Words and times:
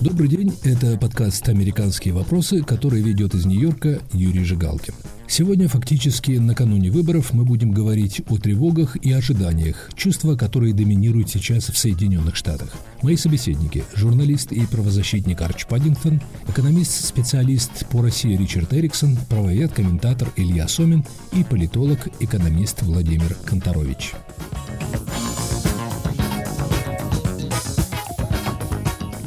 Добрый 0.00 0.28
день, 0.30 0.50
это 0.64 0.96
подкаст 0.96 1.46
«Американские 1.50 2.14
вопросы», 2.14 2.62
который 2.62 3.02
ведет 3.02 3.34
из 3.34 3.44
Нью-Йорка 3.44 4.00
Юрий 4.14 4.44
Жигалкин. 4.44 4.94
Сегодня 5.28 5.68
фактически 5.68 6.32
накануне 6.32 6.90
выборов 6.90 7.34
мы 7.34 7.44
будем 7.44 7.70
говорить 7.70 8.22
о 8.30 8.38
тревогах 8.38 8.96
и 8.96 9.12
ожиданиях, 9.12 9.90
чувства, 9.96 10.36
которые 10.36 10.72
доминируют 10.72 11.28
сейчас 11.28 11.68
в 11.68 11.76
Соединенных 11.76 12.34
Штатах. 12.34 12.72
Мои 13.02 13.16
собеседники– 13.16 13.84
журналист 13.94 14.52
и 14.52 14.64
правозащитник 14.64 15.42
Арч 15.42 15.66
Паддингтон, 15.66 16.22
экономист-специалист 16.48 17.86
по 17.90 18.00
России 18.00 18.34
Ричард 18.38 18.72
Эриксон, 18.72 19.18
правовед-комментатор 19.28 20.32
Илья 20.36 20.66
Сомин 20.66 21.04
и 21.34 21.44
политолог-экономист 21.44 22.80
Владимир 22.84 23.36
Конторович. 23.44 24.14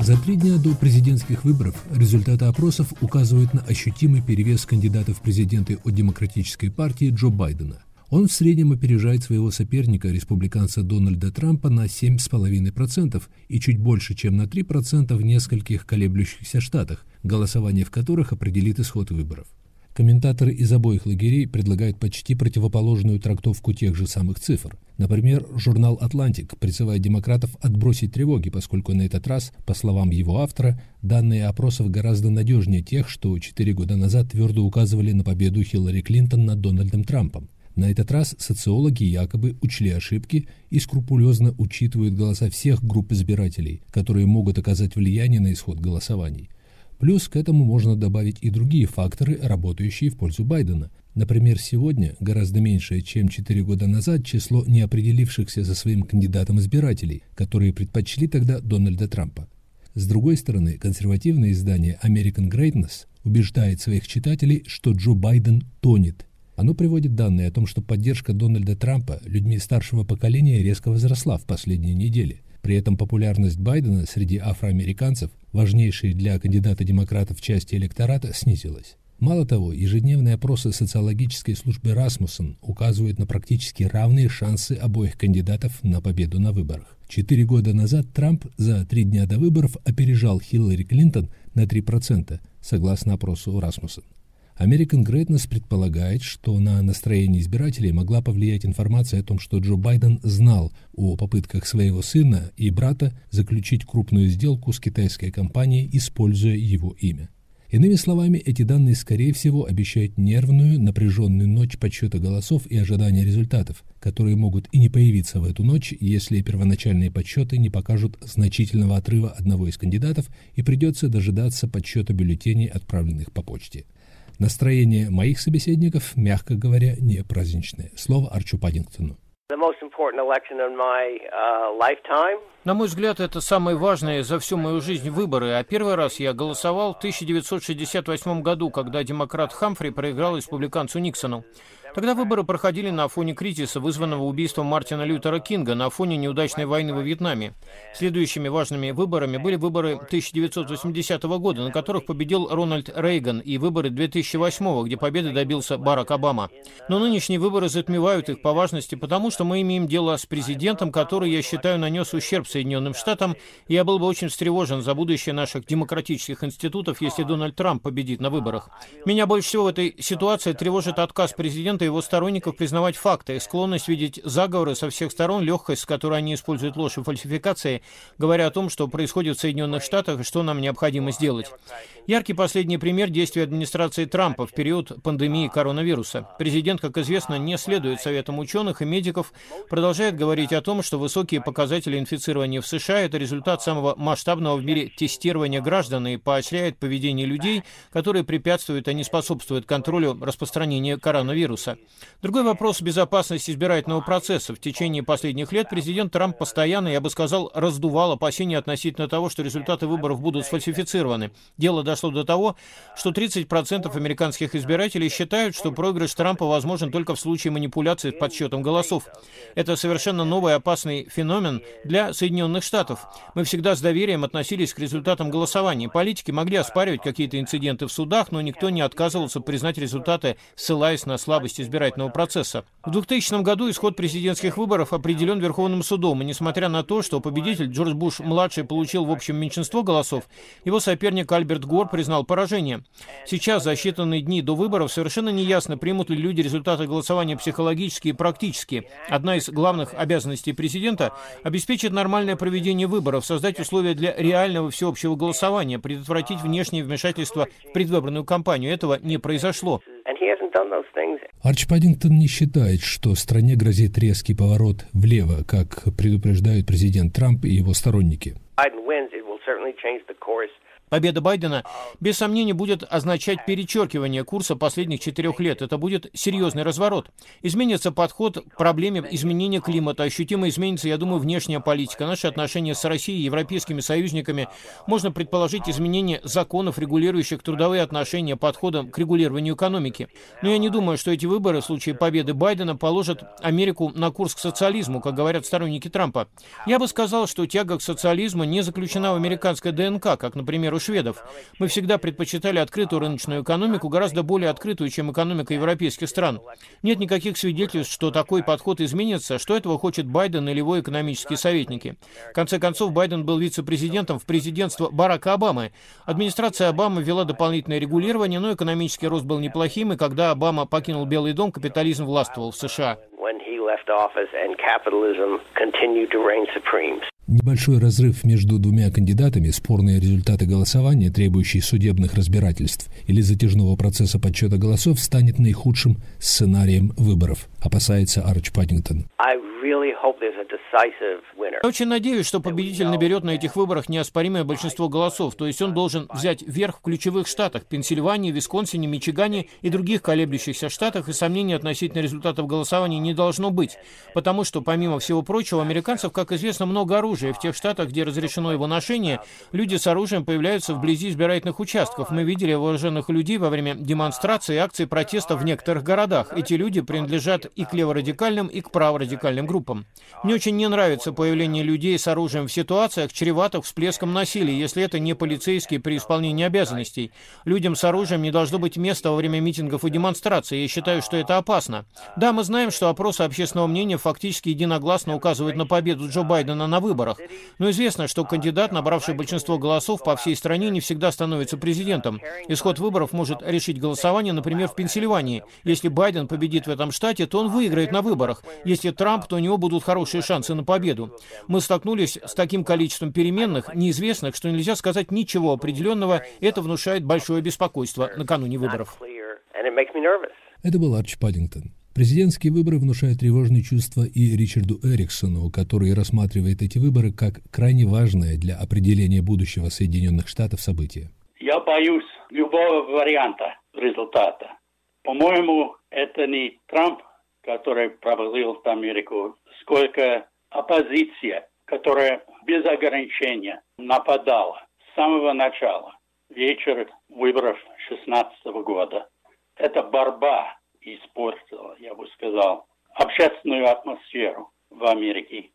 За 0.03 0.17
три 0.17 0.35
дня 0.35 0.57
до 0.57 0.75
президентских 0.75 1.45
выборов 1.45 1.81
результаты 1.89 2.44
опросов 2.44 2.91
указывают 2.99 3.53
на 3.53 3.61
ощутимый 3.61 4.21
перевес 4.21 4.66
кандидатов 4.66 5.20
в 5.20 5.21
президенты 5.21 5.80
от 5.81 5.94
Демократической 5.94 6.67
партии 6.67 7.09
Джо 7.09 7.30
Байдена. 7.30 7.81
Он 8.09 8.27
в 8.27 8.34
среднем 8.34 8.73
опережает 8.73 9.23
своего 9.23 9.49
соперника, 9.49 10.09
республиканца 10.09 10.84
Дональда 10.84 11.31
Трампа, 11.31 11.70
на 11.70 11.85
7,5% 11.85 13.23
и 13.47 13.59
чуть 13.61 13.80
больше, 13.80 14.13
чем 14.13 14.35
на 14.35 14.44
3% 14.44 15.16
в 15.16 15.21
нескольких 15.21 15.85
колеблющихся 15.85 16.59
штатах, 16.59 17.05
голосование 17.23 17.85
в 17.85 17.89
которых 17.89 18.33
определит 18.33 18.81
исход 18.81 19.09
выборов. 19.09 19.47
Комментаторы 19.93 20.52
из 20.52 20.73
обоих 20.73 21.05
лагерей 21.05 21.47
предлагают 21.47 21.99
почти 21.99 22.33
противоположную 22.33 23.20
трактовку 23.20 23.73
тех 23.73 23.95
же 23.95 24.07
самых 24.07 24.39
цифр. 24.39 24.75
Например, 24.97 25.45
журнал 25.55 25.99
«Атлантик» 26.02 26.57
призывает 26.57 27.03
демократов 27.03 27.55
отбросить 27.61 28.11
тревоги, 28.11 28.49
поскольку 28.49 28.93
на 28.93 29.03
этот 29.03 29.27
раз, 29.27 29.52
по 29.67 29.75
словам 29.75 30.09
его 30.09 30.39
автора, 30.39 30.81
данные 31.03 31.45
опросов 31.45 31.91
гораздо 31.91 32.31
надежнее 32.31 32.81
тех, 32.81 33.08
что 33.08 33.38
четыре 33.38 33.73
года 33.73 33.95
назад 33.95 34.31
твердо 34.31 34.63
указывали 34.63 35.11
на 35.11 35.23
победу 35.23 35.61
Хиллари 35.61 36.02
Клинтон 36.02 36.45
над 36.45 36.59
Дональдом 36.59 37.03
Трампом. 37.03 37.50
На 37.75 37.91
этот 37.91 38.11
раз 38.11 38.35
социологи 38.39 39.03
якобы 39.03 39.57
учли 39.61 39.91
ошибки 39.91 40.47
и 40.72 40.80
скрупулезно 40.80 41.53
учитывают 41.59 42.16
голоса 42.16 42.50
всех 42.50 42.83
групп 42.83 43.11
избирателей, 43.11 43.81
которые 43.91 44.25
могут 44.25 44.57
оказать 44.57 44.95
влияние 44.95 45.39
на 45.39 45.53
исход 45.53 45.80
голосований. 45.80 46.50
Плюс 47.04 47.28
к 47.28 47.36
этому 47.36 47.66
можно 47.66 47.98
добавить 47.98 48.38
и 48.40 48.50
другие 48.50 48.86
факторы, 48.86 49.38
работающие 49.42 50.09
в 50.09 50.16
пользу 50.16 50.46
Байдена. 50.46 50.90
Например, 51.16 51.59
сегодня 51.59 52.16
гораздо 52.22 52.62
меньшее, 52.62 53.02
чем 53.02 53.28
4 53.28 53.62
года 53.64 53.88
назад, 53.88 54.26
число 54.26 54.64
неопределившихся 54.66 55.66
за 55.66 55.76
своим 55.76 56.04
кандидатом 56.04 56.59
избирателей, 56.59 57.24
которые 57.36 57.74
предпочли 57.74 58.28
тогда 58.28 58.62
Дональда 58.62 59.09
Трампа. 59.09 59.50
С 59.96 60.08
другой 60.08 60.38
стороны, 60.38 60.78
консервативное 60.78 61.52
издание 61.52 62.00
American 62.02 62.50
Greatness 62.50 63.06
убеждает 63.26 63.81
своих 63.81 64.08
читателей, 64.08 64.64
что 64.66 64.94
Джо 64.94 65.12
Байден 65.12 65.66
тонет. 65.81 66.26
Оно 66.56 66.74
приводит 66.74 67.16
данные 67.16 67.50
о 67.50 67.52
том, 67.52 67.68
что 67.68 67.81
поддержка 67.81 68.31
Дональда 68.31 68.78
Трампа 68.78 69.20
людьми 69.26 69.58
старшего 69.58 70.06
поколения 70.06 70.64
резко 70.64 70.88
возросла 70.88 71.38
в 71.38 71.44
последние 71.44 71.96
недели– 71.96 72.44
при 72.64 72.78
этом 72.78 72.97
популярность 72.97 73.59
Байдена 73.59 74.06
среди 74.08 74.38
афроамериканцев, 74.38 75.30
важнейшей 75.52 76.14
для 76.14 76.39
кандидата 76.39 76.83
демократов 76.83 77.42
части 77.42 77.75
электората, 77.75 78.33
снизилась. 78.33 78.95
Мало 79.19 79.45
того, 79.45 79.73
ежедневные 79.73 80.36
опросы 80.36 80.72
социологической 80.72 81.56
службы 81.56 81.94
Расмуссен 81.94 82.58
указывают 82.61 83.19
на 83.19 83.25
практически 83.25 83.84
равные 83.84 84.30
шансы 84.30 84.73
обоих 84.73 85.17
кандидатов 85.17 85.84
на 85.84 86.02
победу 86.02 86.39
на 86.39 86.52
выборах. 86.52 86.97
Четыре 87.08 87.44
года 87.44 87.73
назад 87.73 88.08
Трамп 88.14 88.45
за 88.58 88.86
три 88.86 89.03
дня 89.03 89.25
до 89.28 89.38
выборов 89.38 89.78
опережал 89.84 90.39
Хиллари 90.39 90.84
Клинтон 90.84 91.30
на 91.53 91.66
3%, 91.66 92.39
согласно 92.61 93.14
опросу 93.14 93.59
Расмуссен. 93.59 94.03
American 94.58 95.03
Greatness 95.03 95.50
предполагает, 95.50 96.22
что 96.22 96.59
на 96.59 96.81
настроение 96.81 97.41
избирателей 97.41 97.91
могла 97.91 98.22
повлиять 98.22 98.66
информация 98.66 99.22
о 99.22 99.24
том, 99.24 99.40
что 99.40 99.58
Джо 99.58 99.75
Байден 99.75 100.19
знал 100.22 100.72
о 100.94 101.16
попытках 101.16 101.66
своего 101.66 102.02
сына 102.02 102.52
и 102.56 102.69
брата 102.69 103.18
заключить 103.31 103.86
крупную 103.86 104.28
сделку 104.30 104.72
с 104.72 104.80
китайской 104.80 105.31
компанией, 105.31 105.90
используя 105.92 106.56
его 106.56 106.96
имя. 107.00 107.30
Иными 107.74 107.96
словами, 107.96 108.38
эти 108.38 108.62
данные, 108.62 108.94
скорее 108.94 109.34
всего, 109.34 109.66
обещают 109.66 110.19
нервную, 110.19 110.80
напряженную 110.80 111.50
ночь 111.50 111.80
подсчета 111.80 112.19
голосов 112.19 112.68
и 112.68 112.78
ожидания 112.78 113.25
результатов, 113.25 113.84
которые 114.00 114.36
могут 114.36 114.68
и 114.72 114.78
не 114.78 114.90
появиться 114.90 115.40
в 115.40 115.46
эту 115.46 115.63
ночь, 115.63 115.92
если 116.00 116.44
первоначальные 116.44 117.09
подсчеты 117.09 117.58
не 117.58 117.72
покажут 117.72 118.19
значительного 118.22 118.97
отрыва 118.97 119.31
одного 119.31 119.68
из 119.68 119.80
кандидатов 119.80 120.30
и 120.53 120.62
придется 120.62 121.09
дожидаться 121.09 121.68
подсчета 121.68 122.13
бюллетеней, 122.13 122.68
отправленных 122.68 123.31
по 123.31 123.42
почте. 123.42 123.86
Настроение 124.39 125.09
моих 125.09 125.39
собеседников, 125.39 126.16
мягко 126.16 126.55
говоря, 126.55 126.95
не 126.97 127.23
праздничное. 127.23 127.91
Слово 127.95 128.29
Арчу 128.29 128.57
Паддингтону. 128.57 129.17
Uh, 129.49 129.57
На 132.63 132.73
мой 132.73 132.88
взгляд, 132.88 133.19
это 133.19 133.41
самые 133.41 133.77
важные 133.77 134.23
за 134.23 134.39
всю 134.39 134.57
мою 134.57 134.81
жизнь 134.81 135.09
выборы, 135.09 135.51
а 135.51 135.63
первый 135.63 135.95
раз 135.95 136.19
я 136.19 136.33
голосовал 136.33 136.94
в 136.94 136.97
1968 136.97 138.41
году, 138.41 138.71
когда 138.71 139.03
демократ 139.03 139.53
Хамфри 139.53 139.91
проиграл 139.91 140.38
республиканцу 140.38 141.00
Никсону. 141.00 141.44
Тогда 141.94 142.16
выборы 142.16 142.44
проходили 142.44 142.90
на 142.90 143.08
фоне 143.08 143.36
кризиса, 143.36 143.80
вызванного 143.80 144.24
убийством 144.24 144.66
Мартина 144.66 145.04
Лютера 145.04 145.38
Кинга, 145.40 145.76
на 145.76 145.92
фоне 145.92 146.18
неудачной 146.18 146.66
войны 146.66 146.92
во 146.92 147.04
Вьетнаме. 147.04 147.54
Следующими 147.94 148.48
важными 148.48 148.90
выборами 148.90 149.38
были 149.38 149.58
выборы 149.58 149.94
1980 149.94 151.22
года, 151.24 151.64
на 151.64 151.72
которых 151.72 152.08
победил 152.08 152.48
Рональд 152.50 152.90
Рейган, 152.96 153.40
и 153.40 153.59
выборы 153.59 153.92
2008, 153.92 154.86
где 154.86 154.98
победы 154.98 155.34
добился 155.34 155.78
Барак 155.78 156.09
Обама. 156.09 156.50
Но 156.90 156.98
нынешние 156.98 157.38
выборы 157.38 157.70
затмевают 157.70 158.28
их 158.28 158.42
по 158.42 158.54
важности, 158.54 158.96
потому 158.96 159.30
что 159.30 159.44
мы 159.44 159.62
имеем 159.62 159.88
дело 159.88 160.18
с 160.18 160.25
президентом, 160.25 160.92
который, 160.92 161.30
я 161.30 161.44
считаю, 161.44 161.78
нанес 161.78 162.12
ущерб 162.12 162.48
Соединенным 162.48 162.96
Штатам, 162.96 163.36
и 163.68 163.75
я 163.75 163.84
был 163.84 164.00
бы 164.00 164.08
очень 164.08 164.30
встревожен 164.30 164.81
за 164.81 164.96
будущее 164.96 165.34
наших 165.34 165.68
демократических 165.68 166.44
институтов, 166.44 167.02
если 167.02 167.22
Дональд 167.22 167.56
Трамп 167.56 167.84
победит 167.84 168.20
на 168.20 168.31
выборах. 168.31 168.72
Меня 169.06 169.28
больше 169.28 169.50
всего 169.50 169.66
в 169.66 169.68
этой 169.68 169.96
ситуации 170.00 170.54
тревожит 170.54 170.98
отказ 170.98 171.34
президента 171.34 171.82
и 171.83 171.85
его 171.85 172.01
сторонников 172.01 172.55
признавать 172.55 172.95
факты, 172.95 173.39
склонность 173.39 173.88
видеть 173.88 174.19
заговоры 174.23 174.75
со 174.75 174.89
всех 174.89 175.11
сторон, 175.11 175.44
легкость, 175.44 175.83
с 175.83 175.85
которой 175.85 176.19
они 176.19 176.33
используют 176.33 176.75
ложь 176.75 176.97
и 176.97 177.03
фальсификации, 177.03 177.83
говоря 178.17 178.47
о 178.47 178.51
том, 178.51 178.69
что 178.69 178.88
происходит 178.88 179.38
в 179.38 179.41
Соединенных 179.41 179.83
Штатах 179.83 180.19
и 180.19 180.23
что 180.23 180.41
нам 180.44 180.61
необходимо 180.61 181.11
сделать. 181.11 181.51
Яркий 182.07 182.33
последний 182.33 182.77
пример 182.77 183.09
действий 183.09 183.44
администрации 183.44 184.05
Трампа 184.05 184.45
в 184.45 184.53
период 184.53 185.01
пандемии 185.03 185.47
коронавируса. 185.47 186.27
Президент, 186.38 186.81
как 186.81 186.97
известно, 186.97 187.38
не 187.38 187.57
следует 187.57 188.01
советам 188.01 188.39
ученых 188.39 188.81
и 188.81 188.85
медиков, 188.85 189.31
продолжает 189.69 190.17
говорить 190.17 190.51
о 190.53 190.61
том, 190.61 190.83
что 190.83 191.00
высокие 191.00 191.41
показатели 191.41 191.97
инфицирования 192.00 192.61
в 192.61 192.67
США– 192.67 193.00
это 193.01 193.17
результат 193.17 193.61
самого 193.61 193.95
масштабного 193.95 194.57
в 194.57 194.65
мире 194.65 194.91
тестирования 194.95 195.61
граждан 195.61 196.07
и 196.07 196.17
поощряет 196.17 196.77
поведение 196.77 197.25
людей, 197.25 197.63
которые 197.91 198.23
препятствуют, 198.23 198.88
а 198.88 198.94
не 198.94 199.03
способствуют 199.03 199.65
контролю 199.65 200.17
распространения 200.21 200.97
коронавируса. 200.97 201.72
Другой 202.22 202.44
вопрос– 202.44 202.81
безопасность 202.81 203.50
избирательного 203.50 204.01
процесса. 204.01 204.56
В 204.56 204.59
течение 204.59 205.03
последних 205.03 205.51
лет 205.51 205.69
президент 205.69 206.13
Трамп 206.13 206.38
постоянно, 206.38 206.88
я 206.88 207.01
бы 207.01 207.09
сказал, 207.09 207.51
раздувал 207.53 208.13
опасения 208.13 208.57
относительно 208.57 209.07
того, 209.07 209.29
что 209.29 209.44
результаты 209.44 209.88
выборов 209.88 210.22
будут 210.22 210.45
сфальсифицированы. 210.45 211.31
Дело 211.57 211.83
дошло 211.83 212.12
до 212.12 212.23
того, 212.23 212.56
что 212.95 213.09
30% 213.09 213.95
американских 213.95 214.56
избирателей 214.56 215.09
считают, 215.09 215.56
что 215.56 215.72
проигрыш 215.72 216.13
Трампа 216.13 216.45
возможен 216.45 216.91
только 216.91 217.16
в 217.16 217.19
случае 217.19 217.51
манипуляции 217.51 218.12
с 218.12 218.17
подсчетом 218.17 218.62
голосов. 218.62 219.03
Это 219.56 219.75
совершенно 219.75 220.23
новый 220.23 220.56
опасный 220.56 221.07
феномен 221.09 221.62
для 221.83 222.13
Соединенных 222.13 222.63
Штатов. 222.63 223.06
Мы 223.36 223.44
всегда 223.44 223.75
с 223.75 223.81
доверием 223.81 224.24
относились 224.24 224.74
к 224.74 224.80
результатам 224.80 225.30
голосования. 225.30 225.89
Политики 225.89 226.31
могли 226.31 226.57
оспаривать 226.57 227.01
какие-то 227.01 227.39
инциденты 227.39 227.88
в 227.88 227.92
судах, 227.92 228.31
но 228.31 228.42
никто 228.42 228.69
не 228.69 228.81
отказывался 228.81 229.42
признать 229.42 229.77
результаты, 229.77 230.38
ссылаясь 230.56 231.06
на 231.06 231.18
слабость 231.18 231.59
избирательного 231.63 232.10
процесса. 232.10 232.63
В 232.86 232.92
2000 232.92 233.42
году 233.42 233.69
исход 233.69 233.95
президентских 233.95 234.57
выборов 234.57 234.94
определен 234.94 235.39
Верховным 235.39 235.83
судом, 235.83 236.21
и 236.21 236.25
несмотря 236.25 236.69
на 236.69 236.83
то, 236.83 237.01
что 237.01 237.19
победитель 237.19 237.71
Джордж 237.71 237.94
Буш-младший 237.94 238.63
получил 238.63 239.06
в 239.06 239.12
общем 239.12 239.38
меньшинство 239.38 239.83
голосов, 239.83 240.25
его 240.65 240.80
соперник 240.80 241.31
Альберт 241.31 241.65
Гор 241.65 241.89
признал 241.89 242.24
поражение. 242.24 242.83
Сейчас, 243.25 243.63
за 243.63 243.74
считанные 243.74 244.19
дни 244.19 244.42
до 244.42 244.56
выборов, 244.56 244.92
совершенно 244.92 245.30
неясно, 245.30 245.77
примут 245.77 246.10
ли 246.10 246.18
люди 246.18 246.42
результаты 246.42 246.86
голосования 246.86 247.38
психологически 247.38 248.10
и 248.10 248.13
практически. 248.13 248.88
Одна 249.10 249.38
из 249.38 249.50
главных 249.50 249.94
обязанностей 249.94 250.54
президента– 250.54 251.13
обеспечить 251.44 251.92
нормальное 251.92 252.36
проведение 252.36 252.88
выборов, 252.88 253.25
создать 253.25 253.60
условия 253.60 253.94
для 253.94 254.13
реального 254.15 254.69
всеобщего 254.69 255.15
голосования, 255.15 255.80
предотвратить 255.80 256.42
внешнее 256.42 256.83
вмешательство 256.83 257.48
в 257.69 257.74
предвыборную 257.74 258.25
кампанию. 258.25 258.74
Этого 258.74 259.00
не 259.01 259.18
произошло. 259.18 259.81
Арч 261.44 261.67
Паддингтон 261.67 262.17
не 262.17 262.27
считает, 262.27 262.81
что 262.81 263.15
стране 263.15 263.55
грозит 263.55 263.97
резкий 263.97 264.35
поворот 264.35 264.85
влево, 264.94 265.44
как 265.47 265.83
предупреждают 265.97 266.67
президент 266.67 267.13
Трамп 267.13 267.45
и 267.45 267.50
его 267.50 267.73
сторонники. 267.73 268.35
Победа 270.94 271.22
Байдена, 271.22 271.63
без 272.00 272.19
сомнения, 272.19 272.54
будет 272.54 272.84
означать 272.88 273.48
перечеркивание 273.48 274.24
курса 274.24 274.56
последних 274.56 275.00
четырех 275.00 275.40
лет. 275.40 275.63
Это 275.63 275.80
будет 275.80 276.06
серьезный 276.13 276.62
разворот. 276.62 277.10
Изменится 277.42 277.92
подход 277.92 278.38
к 278.38 278.57
проблеме 278.60 279.04
изменения 279.10 279.60
климата. 279.60 280.04
Ощутимо 280.04 280.50
изменится, 280.50 280.88
я 280.88 280.98
думаю, 280.98 281.18
внешняя 281.18 281.60
политика. 281.60 282.06
Наши 282.06 282.28
отношения 282.28 282.75
с 282.75 282.86
Россией 282.86 283.22
и 283.22 283.24
европейскими 283.24 283.81
союзниками. 283.81 284.48
Можно 284.86 285.12
предположить 285.12 285.68
изменение 285.68 286.22
законов, 286.24 286.78
регулирующих 286.78 287.42
трудовые 287.42 287.81
отношения, 287.81 288.36
подходом 288.36 288.92
к 288.92 288.98
регулированию 289.00 289.56
экономики. 289.56 290.10
Но 290.44 290.51
я 290.51 290.60
не 290.60 290.69
думаю, 290.69 291.00
что 291.00 291.10
эти 291.10 291.25
выборы 291.25 291.62
в 291.62 291.66
случае 291.66 291.96
победы 291.96 292.36
Байдена 292.36 292.75
положат 292.75 293.24
Америку 293.42 293.92
на 293.96 294.12
курс 294.12 294.36
к 294.36 294.39
социализму, 294.39 295.01
как 295.01 295.16
говорят 295.16 295.48
сторонники 295.48 295.89
Трампа. 295.89 296.28
Я 296.68 296.78
бы 296.78 296.88
сказал, 296.88 297.25
что 297.25 297.48
тяга 297.48 297.80
к 297.80 297.81
социализму 297.81 298.44
не 298.44 298.62
заключена 298.62 299.13
в 299.13 299.16
американской 299.16 299.72
ДНК, 299.72 300.19
как, 300.19 300.36
например, 300.36 300.75
у 300.75 300.82
шведов. 300.83 301.24
Мы 301.59 301.68
всегда 301.68 301.97
предпочитали 301.97 302.59
открытую 302.59 303.00
рыночную 303.00 303.44
экономику, 303.44 303.89
гораздо 303.89 304.24
более 304.24 304.50
открытую, 304.50 304.89
чем 304.89 305.12
экономика 305.12 305.53
европейских 305.53 306.09
стран. 306.09 306.41
Нет 306.81 307.00
никаких 307.00 307.38
свидетельств, 307.38 307.94
что 307.94 308.12
такой 308.12 308.44
подход 308.44 308.81
изменится, 308.81 309.39
что 309.39 309.56
этого 309.56 309.80
хочет 309.80 310.06
Байден 310.06 310.47
или 310.50 310.57
его 310.57 310.80
экономические 310.80 311.38
советники. 311.38 311.95
В 312.31 312.33
конце 312.33 312.59
концов, 312.59 312.91
Байден 312.91 313.25
был 313.25 313.39
вице-президентом 313.39 314.19
в 314.19 314.25
президентство 314.25 314.89
Барака 314.91 315.33
Обамы. 315.33 315.71
Администрация 316.06 316.69
Обамы 316.69 317.01
ввела 317.01 317.24
дополнительное 317.24 317.79
регулирование, 317.79 318.39
но 318.39 318.53
экономический 318.53 319.07
рост 319.07 319.25
был 319.25 319.39
неплохим, 319.39 319.94
и 319.94 319.97
когда 319.97 320.31
Обама 320.31 320.65
покинул 320.65 321.06
Белый 321.06 321.33
дом, 321.33 321.51
капитализм 321.51 322.06
властвовал 322.06 322.51
в 322.51 322.57
США. 322.57 322.97
Небольшой 327.33 327.80
разрыв 327.80 328.24
между 328.24 328.59
двумя 328.59 328.91
кандидатами, 328.91 329.50
спорные 329.50 330.00
результаты 330.00 330.45
голосования, 330.45 331.09
требующие 331.09 331.63
судебных 331.63 332.13
разбирательств 332.13 332.91
или 333.07 333.21
затяжного 333.21 333.75
процесса 333.75 334.19
подсчета 334.19 334.57
голосов, 334.57 335.00
станет 335.00 335.39
наихудшим 335.39 335.97
сценарием 336.19 336.94
выборов, 336.95 337.50
опасается 337.63 338.24
Арч 338.24 338.51
Паддингтон. 338.51 339.06
Я 339.19 339.39
очень 341.63 341.88
надеюсь, 341.88 342.25
что 342.25 342.42
победитель 342.42 342.88
наберет 342.88 343.24
на 343.24 343.31
этих 343.31 343.56
выборах 343.56 343.88
неоспоримое 343.88 344.44
большинство 344.44 344.89
голосов, 344.89 345.36
то 345.36 345.48
есть 345.48 345.62
он 345.62 345.74
должен 345.74 346.10
взять 346.13 346.42
верх 346.42 346.80
в 346.80 346.81
ключевых 346.81 347.27
штатах– 347.27 347.63
Пенсильвании, 347.69 348.31
Висконсине, 348.31 348.88
Мичигане 348.88 349.48
и 349.62 349.69
других 349.69 350.01
колеблющихся 350.01 350.68
штатах, 350.69 351.07
и 351.07 351.13
сомнений 351.13 351.54
относительно 351.54 352.01
результатов 352.01 352.48
голосования 352.48 353.00
не 353.00 353.13
должно 353.13 353.51
быть, 353.51 353.77
потому 354.13 354.44
что, 354.44 354.62
помимо 354.62 355.00
всего 355.00 355.21
прочего, 355.21 355.62
американцев, 355.62 356.12
как 356.12 356.33
известно, 356.33 356.65
много 356.65 356.98
оружия. 356.98 357.31
В 357.31 357.39
тех 357.39 357.56
штатах, 357.56 357.89
где 357.89 358.04
разрешено 358.04 358.51
его 358.51 358.68
ношение, 358.68 359.21
люди 359.54 359.77
с 359.77 359.88
оружием 359.88 360.25
появляются 360.25 360.74
вблизи 360.74 361.10
избирательных 361.10 361.62
участков. 361.62 362.12
Мы 362.12 362.24
видели 362.24 362.54
вооруженных 362.54 363.10
людей 363.10 363.38
во 363.38 363.50
время 363.50 363.75
демонстраций 363.75 364.56
и 364.56 364.60
акций 364.60 364.88
протеста 364.88 365.38
в 365.38 365.45
некоторых 365.45 365.83
городах. 365.83 366.33
Эти 366.36 366.56
люди 366.56 366.81
принадлежат 366.81 367.52
и 367.55 367.65
к 367.65 367.73
леворадикальным, 367.73 368.47
и 368.47 368.61
к 368.61 368.71
праворадикальным 368.71 369.45
группам. 369.45 369.85
Мне 370.23 370.35
очень 370.35 370.55
не 370.55 370.67
нравится 370.67 371.11
появление 371.11 371.63
людей 371.63 371.97
с 371.97 372.07
оружием 372.07 372.47
в 372.47 372.51
ситуациях, 372.51 373.13
чреватых 373.13 373.65
всплеском 373.65 374.13
насилия, 374.13 374.57
если 374.57 374.83
это 374.83 375.00
не 375.00 375.13
полицейские 375.13 375.79
при 375.79 375.97
исполнении 375.97 376.44
обязанностей. 376.44 377.11
Людям 377.45 377.75
с 377.75 377.83
оружием 377.83 378.21
не 378.21 378.31
должно 378.31 378.59
быть 378.59 378.77
места 378.77 379.11
во 379.11 379.17
время 379.17 379.39
митингов 379.39 379.85
и 379.85 379.89
демонстраций. 379.89 380.61
Я 380.61 380.67
считаю, 380.67 381.01
что 381.01 381.17
это 381.17 381.38
опасно. 381.38 381.85
Да, 382.15 382.33
мы 382.33 382.44
знаем, 382.44 382.71
что 382.71 382.89
опросы 382.89 383.21
общественного 383.21 383.67
мнения 383.67 383.97
фактически 383.97 384.50
единогласно 384.50 385.15
указывают 385.15 385.55
на 385.55 385.65
победу 385.65 386.09
Джо 386.09 386.23
Байдена 386.23 386.67
на 386.67 386.79
выборах. 386.79 387.19
Но 387.59 387.69
известно, 387.69 388.07
что 388.07 388.25
кандидат, 388.25 388.71
набравший 388.71 389.13
большинство 389.13 389.57
голосов 389.57 390.03
по 390.03 390.15
всей 390.15 390.35
стране, 390.35 390.69
не 390.69 390.79
всегда 390.79 391.11
становится 391.11 391.57
президентом. 391.57 392.21
Исход 392.47 392.79
выборов 392.79 393.13
может 393.13 393.39
решить 393.44 393.79
голосование, 393.79 394.33
например, 394.33 394.67
в 394.67 394.75
Пенсильвании. 394.75 395.44
Если 395.63 395.88
Байден 395.88 396.27
победит 396.27 396.67
в 396.67 396.69
этом 396.71 396.91
штате, 396.91 397.27
то 397.27 397.43
он 397.44 397.51
выиграет 397.51 397.92
на 397.92 398.01
выборах. 398.01 398.44
Если 398.63 398.92
Трамп, 398.92 399.28
то 399.28 399.36
у 399.36 399.40
него 399.40 399.57
будут 399.57 399.84
хорошие 399.84 400.22
шансы 400.22 400.54
на 400.54 400.63
победу. 400.63 401.16
Мы 401.48 401.62
столкнулись 401.62 402.18
с 402.24 402.34
таким 402.34 402.63
количеством 402.63 403.12
переменных, 403.12 403.74
неизвестных, 403.75 404.36
что 404.36 404.50
нельзя 404.50 404.75
сказать 404.75 405.12
ничего 405.12 405.51
определенного. 405.54 406.24
Это 406.40 406.62
внушает 406.62 407.04
большое 407.04 407.42
беспокойство 407.42 408.12
накануне 408.16 408.57
выборов. 408.57 408.98
Это 410.63 410.80
был 410.80 410.95
Арч 410.95 411.18
Паддингтон. 411.19 411.74
Президентские 411.94 412.51
выборы 412.51 412.80
внушают 412.80 413.19
тревожные 413.19 413.62
чувства 413.62 414.04
и 414.04 414.36
Ричарду 414.36 414.80
Эриксону, 414.81 415.51
который 415.51 415.94
рассматривает 415.94 416.63
эти 416.63 416.80
выборы 416.80 417.12
как 417.12 417.42
крайне 417.51 417.86
важное 417.86 418.36
для 418.36 418.56
определения 418.56 419.22
будущего 419.22 419.69
Соединенных 419.69 420.28
Штатов 420.28 420.60
событие. 420.60 421.12
Я 421.39 421.60
боюсь 421.60 422.10
любого 422.31 422.81
варианта 422.92 423.57
результата. 423.74 424.57
По-моему, 425.04 425.75
это 425.92 426.25
не 426.25 426.57
Трамп, 426.68 427.00
который 427.44 427.90
провалил 427.90 428.62
Америку, 428.66 429.38
сколько 429.62 430.28
оппозиция, 430.50 431.48
которая 431.66 432.24
без 432.45 432.66
ограничения 432.66 433.62
нападала 433.78 434.66
с 434.80 434.95
самого 434.95 435.34
начала, 435.34 435.98
вечер 436.30 436.90
выборов 437.10 437.57
16 437.90 438.45
года. 438.63 439.07
Это 439.56 439.84
борьба 439.84 440.57
испортила, 440.81 441.75
я 441.80 441.94
бы 441.94 442.07
сказал, 442.10 442.66
общественную 442.95 443.69
атмосферу 443.69 444.51
в 444.69 444.86
Америке 444.86 445.51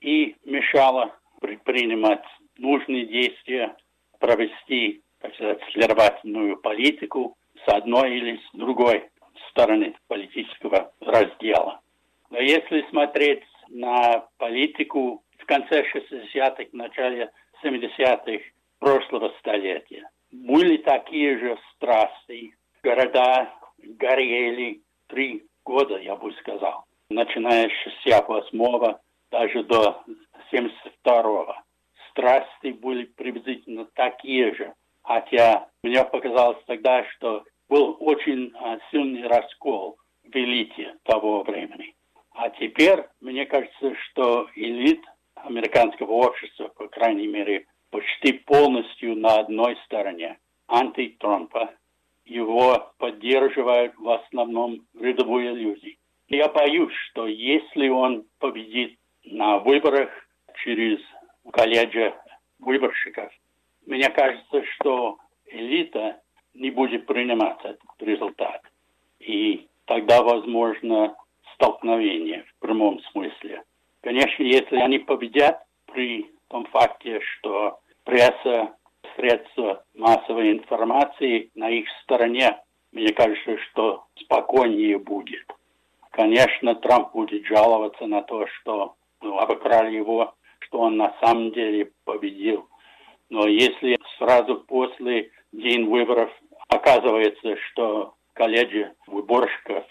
и 0.00 0.36
мешала 0.44 1.14
предпринимать 1.40 2.24
нужные 2.56 3.06
действия, 3.06 3.76
провести, 4.18 5.02
так 5.20 5.34
сказать, 5.34 5.60
следовательную 5.72 6.56
политику 6.58 7.36
с 7.64 7.72
одной 7.72 8.16
или 8.16 8.36
с 8.36 8.56
другой 8.56 9.08
стороны 9.50 9.94
политического 10.06 10.92
раздела. 11.00 11.80
Но 12.30 12.38
если 12.38 12.86
смотреть 12.90 13.42
на 13.68 14.26
политику 14.38 15.22
в 15.38 15.46
конце 15.46 15.82
60-х, 15.82 16.64
начале 16.72 17.30
70-х 17.62 18.44
прошлого 18.78 19.32
столетия, 19.40 20.08
были 20.30 20.76
такие 20.78 21.38
же 21.38 21.58
страсти, 21.74 22.54
города 22.82 23.52
горели 23.78 24.82
три 25.06 25.44
года, 25.64 25.98
я 25.98 26.16
бы 26.16 26.32
сказал, 26.34 26.84
начиная 27.10 27.68
с 27.68 28.06
68-го 28.06 28.98
даже 29.30 29.62
до 29.64 30.02
72-го. 30.52 31.54
Страсти 32.10 32.72
были 32.72 33.04
приблизительно 33.04 33.86
такие 33.94 34.54
же, 34.54 34.74
хотя 35.02 35.68
мне 35.82 36.04
показалось 36.04 36.62
тогда, 36.66 37.04
что 37.12 37.44
был 37.68 37.96
очень 38.00 38.52
а, 38.54 38.78
сильный 38.90 39.26
раскол 39.26 39.98
в 40.24 40.34
элите 40.34 40.96
того 41.04 41.42
времени. 41.42 41.94
А 42.32 42.50
теперь, 42.50 43.04
мне 43.20 43.46
кажется, 43.46 43.94
что 44.04 44.48
элит 44.54 45.02
американского 45.34 46.12
общества, 46.12 46.68
по 46.68 46.88
крайней 46.88 47.26
мере, 47.26 47.66
почти 47.90 48.32
полностью 48.32 49.16
на 49.16 49.38
одной 49.38 49.76
стороне 49.84 50.38
анти-Трампа, 50.66 51.70
его 52.24 52.92
поддерживают 52.98 53.94
в 53.96 54.08
основном 54.10 54.86
рядовые 54.98 55.54
люди. 55.54 55.98
Я 56.28 56.48
боюсь, 56.48 56.92
что 57.10 57.26
если 57.26 57.88
он 57.88 58.26
победит 58.38 58.98
на 59.24 59.58
выборах 59.58 60.10
через 60.62 61.00
колледжа 61.50 62.14
выборщиков, 62.58 63.32
мне 63.86 64.10
кажется, 64.10 64.62
что 64.74 65.18
элита 65.46 66.20
не 66.58 66.70
будет 66.70 67.06
принимать 67.06 67.58
этот 67.64 67.80
результат. 68.00 68.62
И 69.20 69.66
тогда 69.86 70.22
возможно 70.22 71.16
столкновение 71.54 72.44
в 72.44 72.60
прямом 72.60 73.00
смысле. 73.12 73.62
Конечно, 74.02 74.42
если 74.42 74.76
они 74.76 74.98
победят 74.98 75.62
при 75.86 76.30
том 76.48 76.66
факте, 76.66 77.20
что 77.20 77.78
пресса 78.04 78.74
средства 79.16 79.84
массовой 79.94 80.52
информации 80.52 81.50
на 81.54 81.70
их 81.70 81.88
стороне, 82.02 82.60
мне 82.92 83.12
кажется, 83.12 83.58
что 83.70 84.04
спокойнее 84.16 84.98
будет. 84.98 85.46
Конечно, 86.10 86.74
Трамп 86.74 87.12
будет 87.12 87.44
жаловаться 87.46 88.06
на 88.06 88.22
то, 88.22 88.46
что 88.46 88.94
ну, 89.20 89.38
обокрали 89.38 89.96
его, 89.96 90.34
что 90.60 90.80
он 90.80 90.96
на 90.96 91.14
самом 91.20 91.52
деле 91.52 91.92
победил. 92.04 92.68
Но 93.30 93.46
если 93.46 93.98
сразу 94.18 94.56
после 94.56 95.30
день 95.52 95.86
выборов 95.86 96.30
оказывается, 96.68 97.56
что 97.70 98.14
колледжи 98.34 98.92
выборщиков 99.06 99.84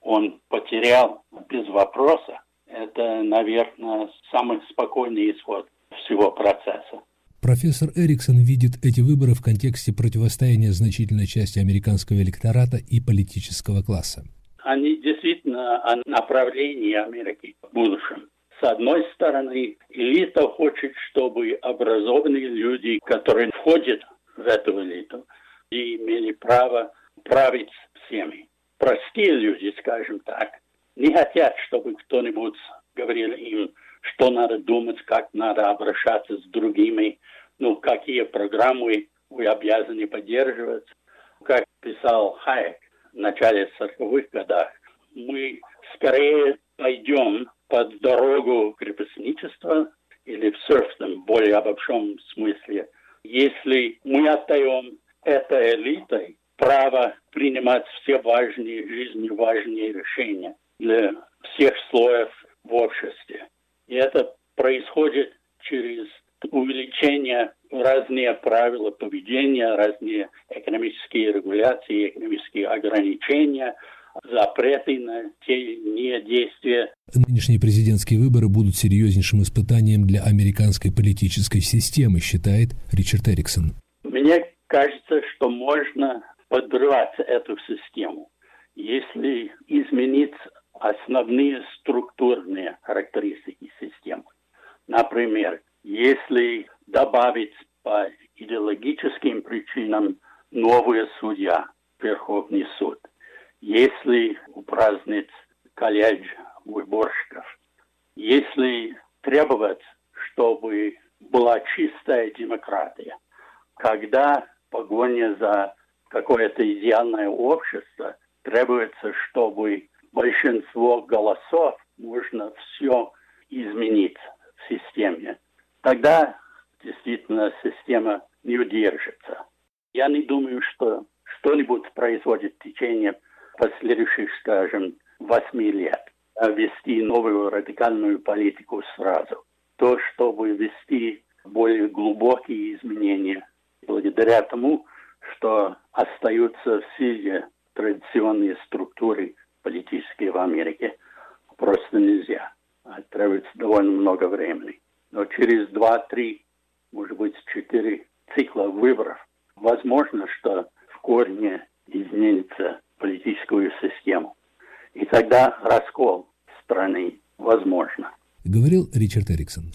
он 0.00 0.40
потерял 0.48 1.22
без 1.48 1.66
вопроса, 1.68 2.40
это, 2.66 3.22
наверное, 3.22 4.10
самый 4.30 4.60
спокойный 4.70 5.30
исход 5.32 5.68
всего 6.04 6.30
процесса. 6.32 7.02
Профессор 7.40 7.90
Эриксон 7.94 8.36
видит 8.38 8.82
эти 8.82 9.00
выборы 9.00 9.34
в 9.34 9.42
контексте 9.42 9.92
противостояния 9.92 10.72
значительной 10.72 11.26
части 11.26 11.58
американского 11.58 12.16
электората 12.16 12.78
и 12.78 13.00
политического 13.00 13.82
класса. 13.82 14.24
Они 14.64 14.96
действительно 14.96 15.76
о 15.84 15.96
направлении 16.06 16.94
Америки 16.94 17.54
в 17.62 17.74
будущем. 17.74 18.28
С 18.60 18.64
одной 18.64 19.04
стороны, 19.12 19.76
элита 19.90 20.48
хочет, 20.48 20.92
чтобы 21.10 21.52
образованные 21.60 22.48
люди, 22.48 22.98
которые 23.04 23.50
входят 23.60 24.00
в 24.36 24.46
эту 24.46 24.82
элиту, 24.82 25.26
и 25.70 25.96
имели 25.96 26.32
право 26.32 26.92
править 27.24 27.72
всеми. 28.04 28.48
Простые 28.78 29.32
люди, 29.32 29.74
скажем 29.78 30.20
так, 30.20 30.58
не 30.96 31.12
хотят, 31.12 31.56
чтобы 31.66 31.94
кто-нибудь 31.94 32.56
говорил 32.94 33.32
им, 33.32 33.72
что 34.02 34.30
надо 34.30 34.58
думать, 34.58 35.00
как 35.06 35.28
надо 35.32 35.70
обращаться 35.70 36.36
с 36.36 36.44
другими, 36.44 37.18
ну, 37.58 37.76
какие 37.76 38.22
программы 38.22 39.08
вы 39.30 39.46
обязаны 39.46 40.06
поддерживать. 40.06 40.86
Как 41.44 41.64
писал 41.80 42.32
Хайек 42.40 42.76
в 43.12 43.16
начале 43.16 43.70
40-х 43.80 44.28
годах, 44.32 44.72
мы 45.14 45.60
скорее 45.94 46.58
пойдем 46.76 47.48
под 47.68 47.98
дорогу 48.00 48.74
крепостничества 48.78 49.90
или 50.24 50.50
в 50.50 50.58
серфном, 50.66 51.24
более 51.24 51.56
обобщенном 51.56 52.18
смысле, 52.32 52.88
если 53.22 53.98
мы 54.04 54.28
отдаем 54.28 54.98
этой 55.24 55.74
элитой 55.74 56.36
право 56.56 57.14
принимать 57.32 57.84
все 58.02 58.20
важные, 58.20 58.86
жизни 58.86 59.28
важные 59.28 59.92
решения 59.92 60.54
для 60.78 61.12
всех 61.54 61.72
слоев 61.90 62.30
в 62.62 62.74
обществе. 62.74 63.48
И 63.88 63.94
это 63.94 64.34
происходит 64.56 65.32
через 65.62 66.06
увеличение 66.50 67.52
разные 67.70 68.34
правила 68.34 68.90
поведения, 68.90 69.74
разные 69.74 70.28
экономические 70.50 71.32
регуляции, 71.32 72.10
экономические 72.10 72.68
ограничения, 72.68 73.74
запреты 74.30 74.98
на 75.00 75.30
те 75.46 75.76
недействия. 75.76 76.92
Нынешние 77.14 77.58
президентские 77.58 78.20
выборы 78.20 78.48
будут 78.48 78.76
серьезнейшим 78.76 79.42
испытанием 79.42 80.06
для 80.06 80.22
американской 80.22 80.92
политической 80.92 81.60
системы, 81.60 82.20
считает 82.20 82.70
Ричард 82.92 83.28
Эриксон. 83.28 83.74
Кажется, 84.74 85.22
что 85.28 85.50
можно 85.50 86.24
подрывать 86.48 87.14
эту 87.20 87.56
систему, 87.58 88.32
если 88.74 89.54
изменить 89.68 90.34
основные 90.72 91.64
структурные 91.78 92.76
характеристики 92.82 93.70
системы. 93.78 94.24
Например, 94.88 95.62
если 95.84 96.68
добавить 96.88 97.54
по 97.84 98.10
идеологическим 98.34 99.42
причинам 99.42 100.18
новые 100.50 101.06
судья, 101.20 101.66
Верховный 102.00 102.66
суд, 102.76 102.98
если 103.60 104.36
упразднить 104.48 105.30
колледж 105.74 106.26
выборщиков, 106.64 107.44
если 108.16 109.00
требовать, 109.20 109.82
чтобы 110.32 110.96
была 111.20 111.60
чистая 111.76 112.32
демократия, 112.32 113.16
когда 113.76 114.48
погоня 115.14 115.36
за 115.38 115.74
какое-то 116.08 116.62
идеальное 116.62 117.28
общество 117.28 118.16
требуется, 118.42 119.12
чтобы 119.28 119.88
большинство 120.12 121.02
голосов 121.02 121.76
можно 121.98 122.52
все 122.52 123.12
изменить 123.50 124.16
в 124.56 124.68
системе. 124.68 125.38
Тогда 125.82 126.38
действительно 126.82 127.52
система 127.62 128.22
не 128.42 128.58
удержится. 128.58 129.46
Я 129.92 130.08
не 130.08 130.22
думаю, 130.22 130.60
что 130.62 131.06
что-нибудь 131.38 131.90
производит 131.94 132.54
в 132.58 132.64
течение 132.64 133.18
последующих, 133.58 134.30
скажем, 134.40 134.96
восьми 135.20 135.70
лет. 135.70 136.00
А 136.36 136.50
вести 136.50 137.00
новую 137.00 137.50
радикальную 137.50 138.18
политику 138.18 138.82
сразу. 138.96 139.44
То, 139.76 139.98
чтобы 140.12 140.50
вести 140.50 141.24
более 141.44 141.86
глубокие 141.88 142.74
изменения, 142.74 143.46
благодаря 143.86 144.42
тому, 144.42 144.86
что 145.32 145.76
остаются 145.92 146.80
в 146.80 146.84
силе 146.98 147.48
традиционные 147.74 148.56
структуры 148.66 149.34
политические 149.62 150.32
в 150.32 150.38
Америке, 150.38 150.96
просто 151.56 151.98
нельзя. 151.98 152.52
Требуется 153.10 153.50
довольно 153.54 153.90
много 153.92 154.28
времени. 154.28 154.80
Но 155.10 155.24
через 155.24 155.68
два-три, 155.68 156.44
может 156.92 157.16
быть, 157.16 157.34
четыре 157.52 158.06
цикла 158.34 158.68
выборов 158.68 159.18
возможно, 159.56 160.26
что 160.38 160.68
в 160.88 161.00
корне 161.00 161.66
изменится 161.86 162.80
политическую 162.98 163.70
систему. 163.80 164.36
И 164.92 165.04
тогда 165.06 165.58
раскол 165.62 166.28
страны 166.62 167.20
возможно. 167.38 168.12
Говорил 168.44 168.88
Ричард 168.92 169.30
Эриксон. 169.30 169.72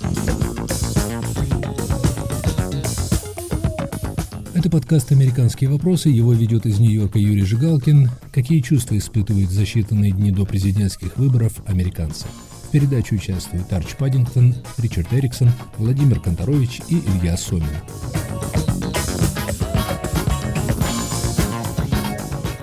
Это 4.60 4.70
подкаст 4.70 5.14
«Американские 5.14 5.70
вопросы». 5.70 6.10
Его 6.10 6.34
ведет 6.34 6.66
из 6.66 6.80
Нью-Йорка 6.80 7.18
Юрий 7.18 7.46
Жигалкин. 7.46 8.10
Какие 8.34 8.60
чувства 8.60 8.98
испытывают 8.98 9.50
за 9.50 9.62
считанные 9.62 10.12
дни 10.12 10.34
до 10.34 10.46
президентских 10.46 11.16
выборов 11.16 11.54
американцы? 11.66 12.28
В 12.68 12.72
передаче 12.72 13.16
участвуют 13.16 13.72
Арч 13.72 13.96
Паддингтон, 13.96 14.54
Ричард 14.78 15.14
Эриксон, 15.14 15.50
Владимир 15.78 16.20
Конторович 16.20 16.82
и 16.90 16.96
Илья 16.98 17.38
Сомин. 17.38 17.70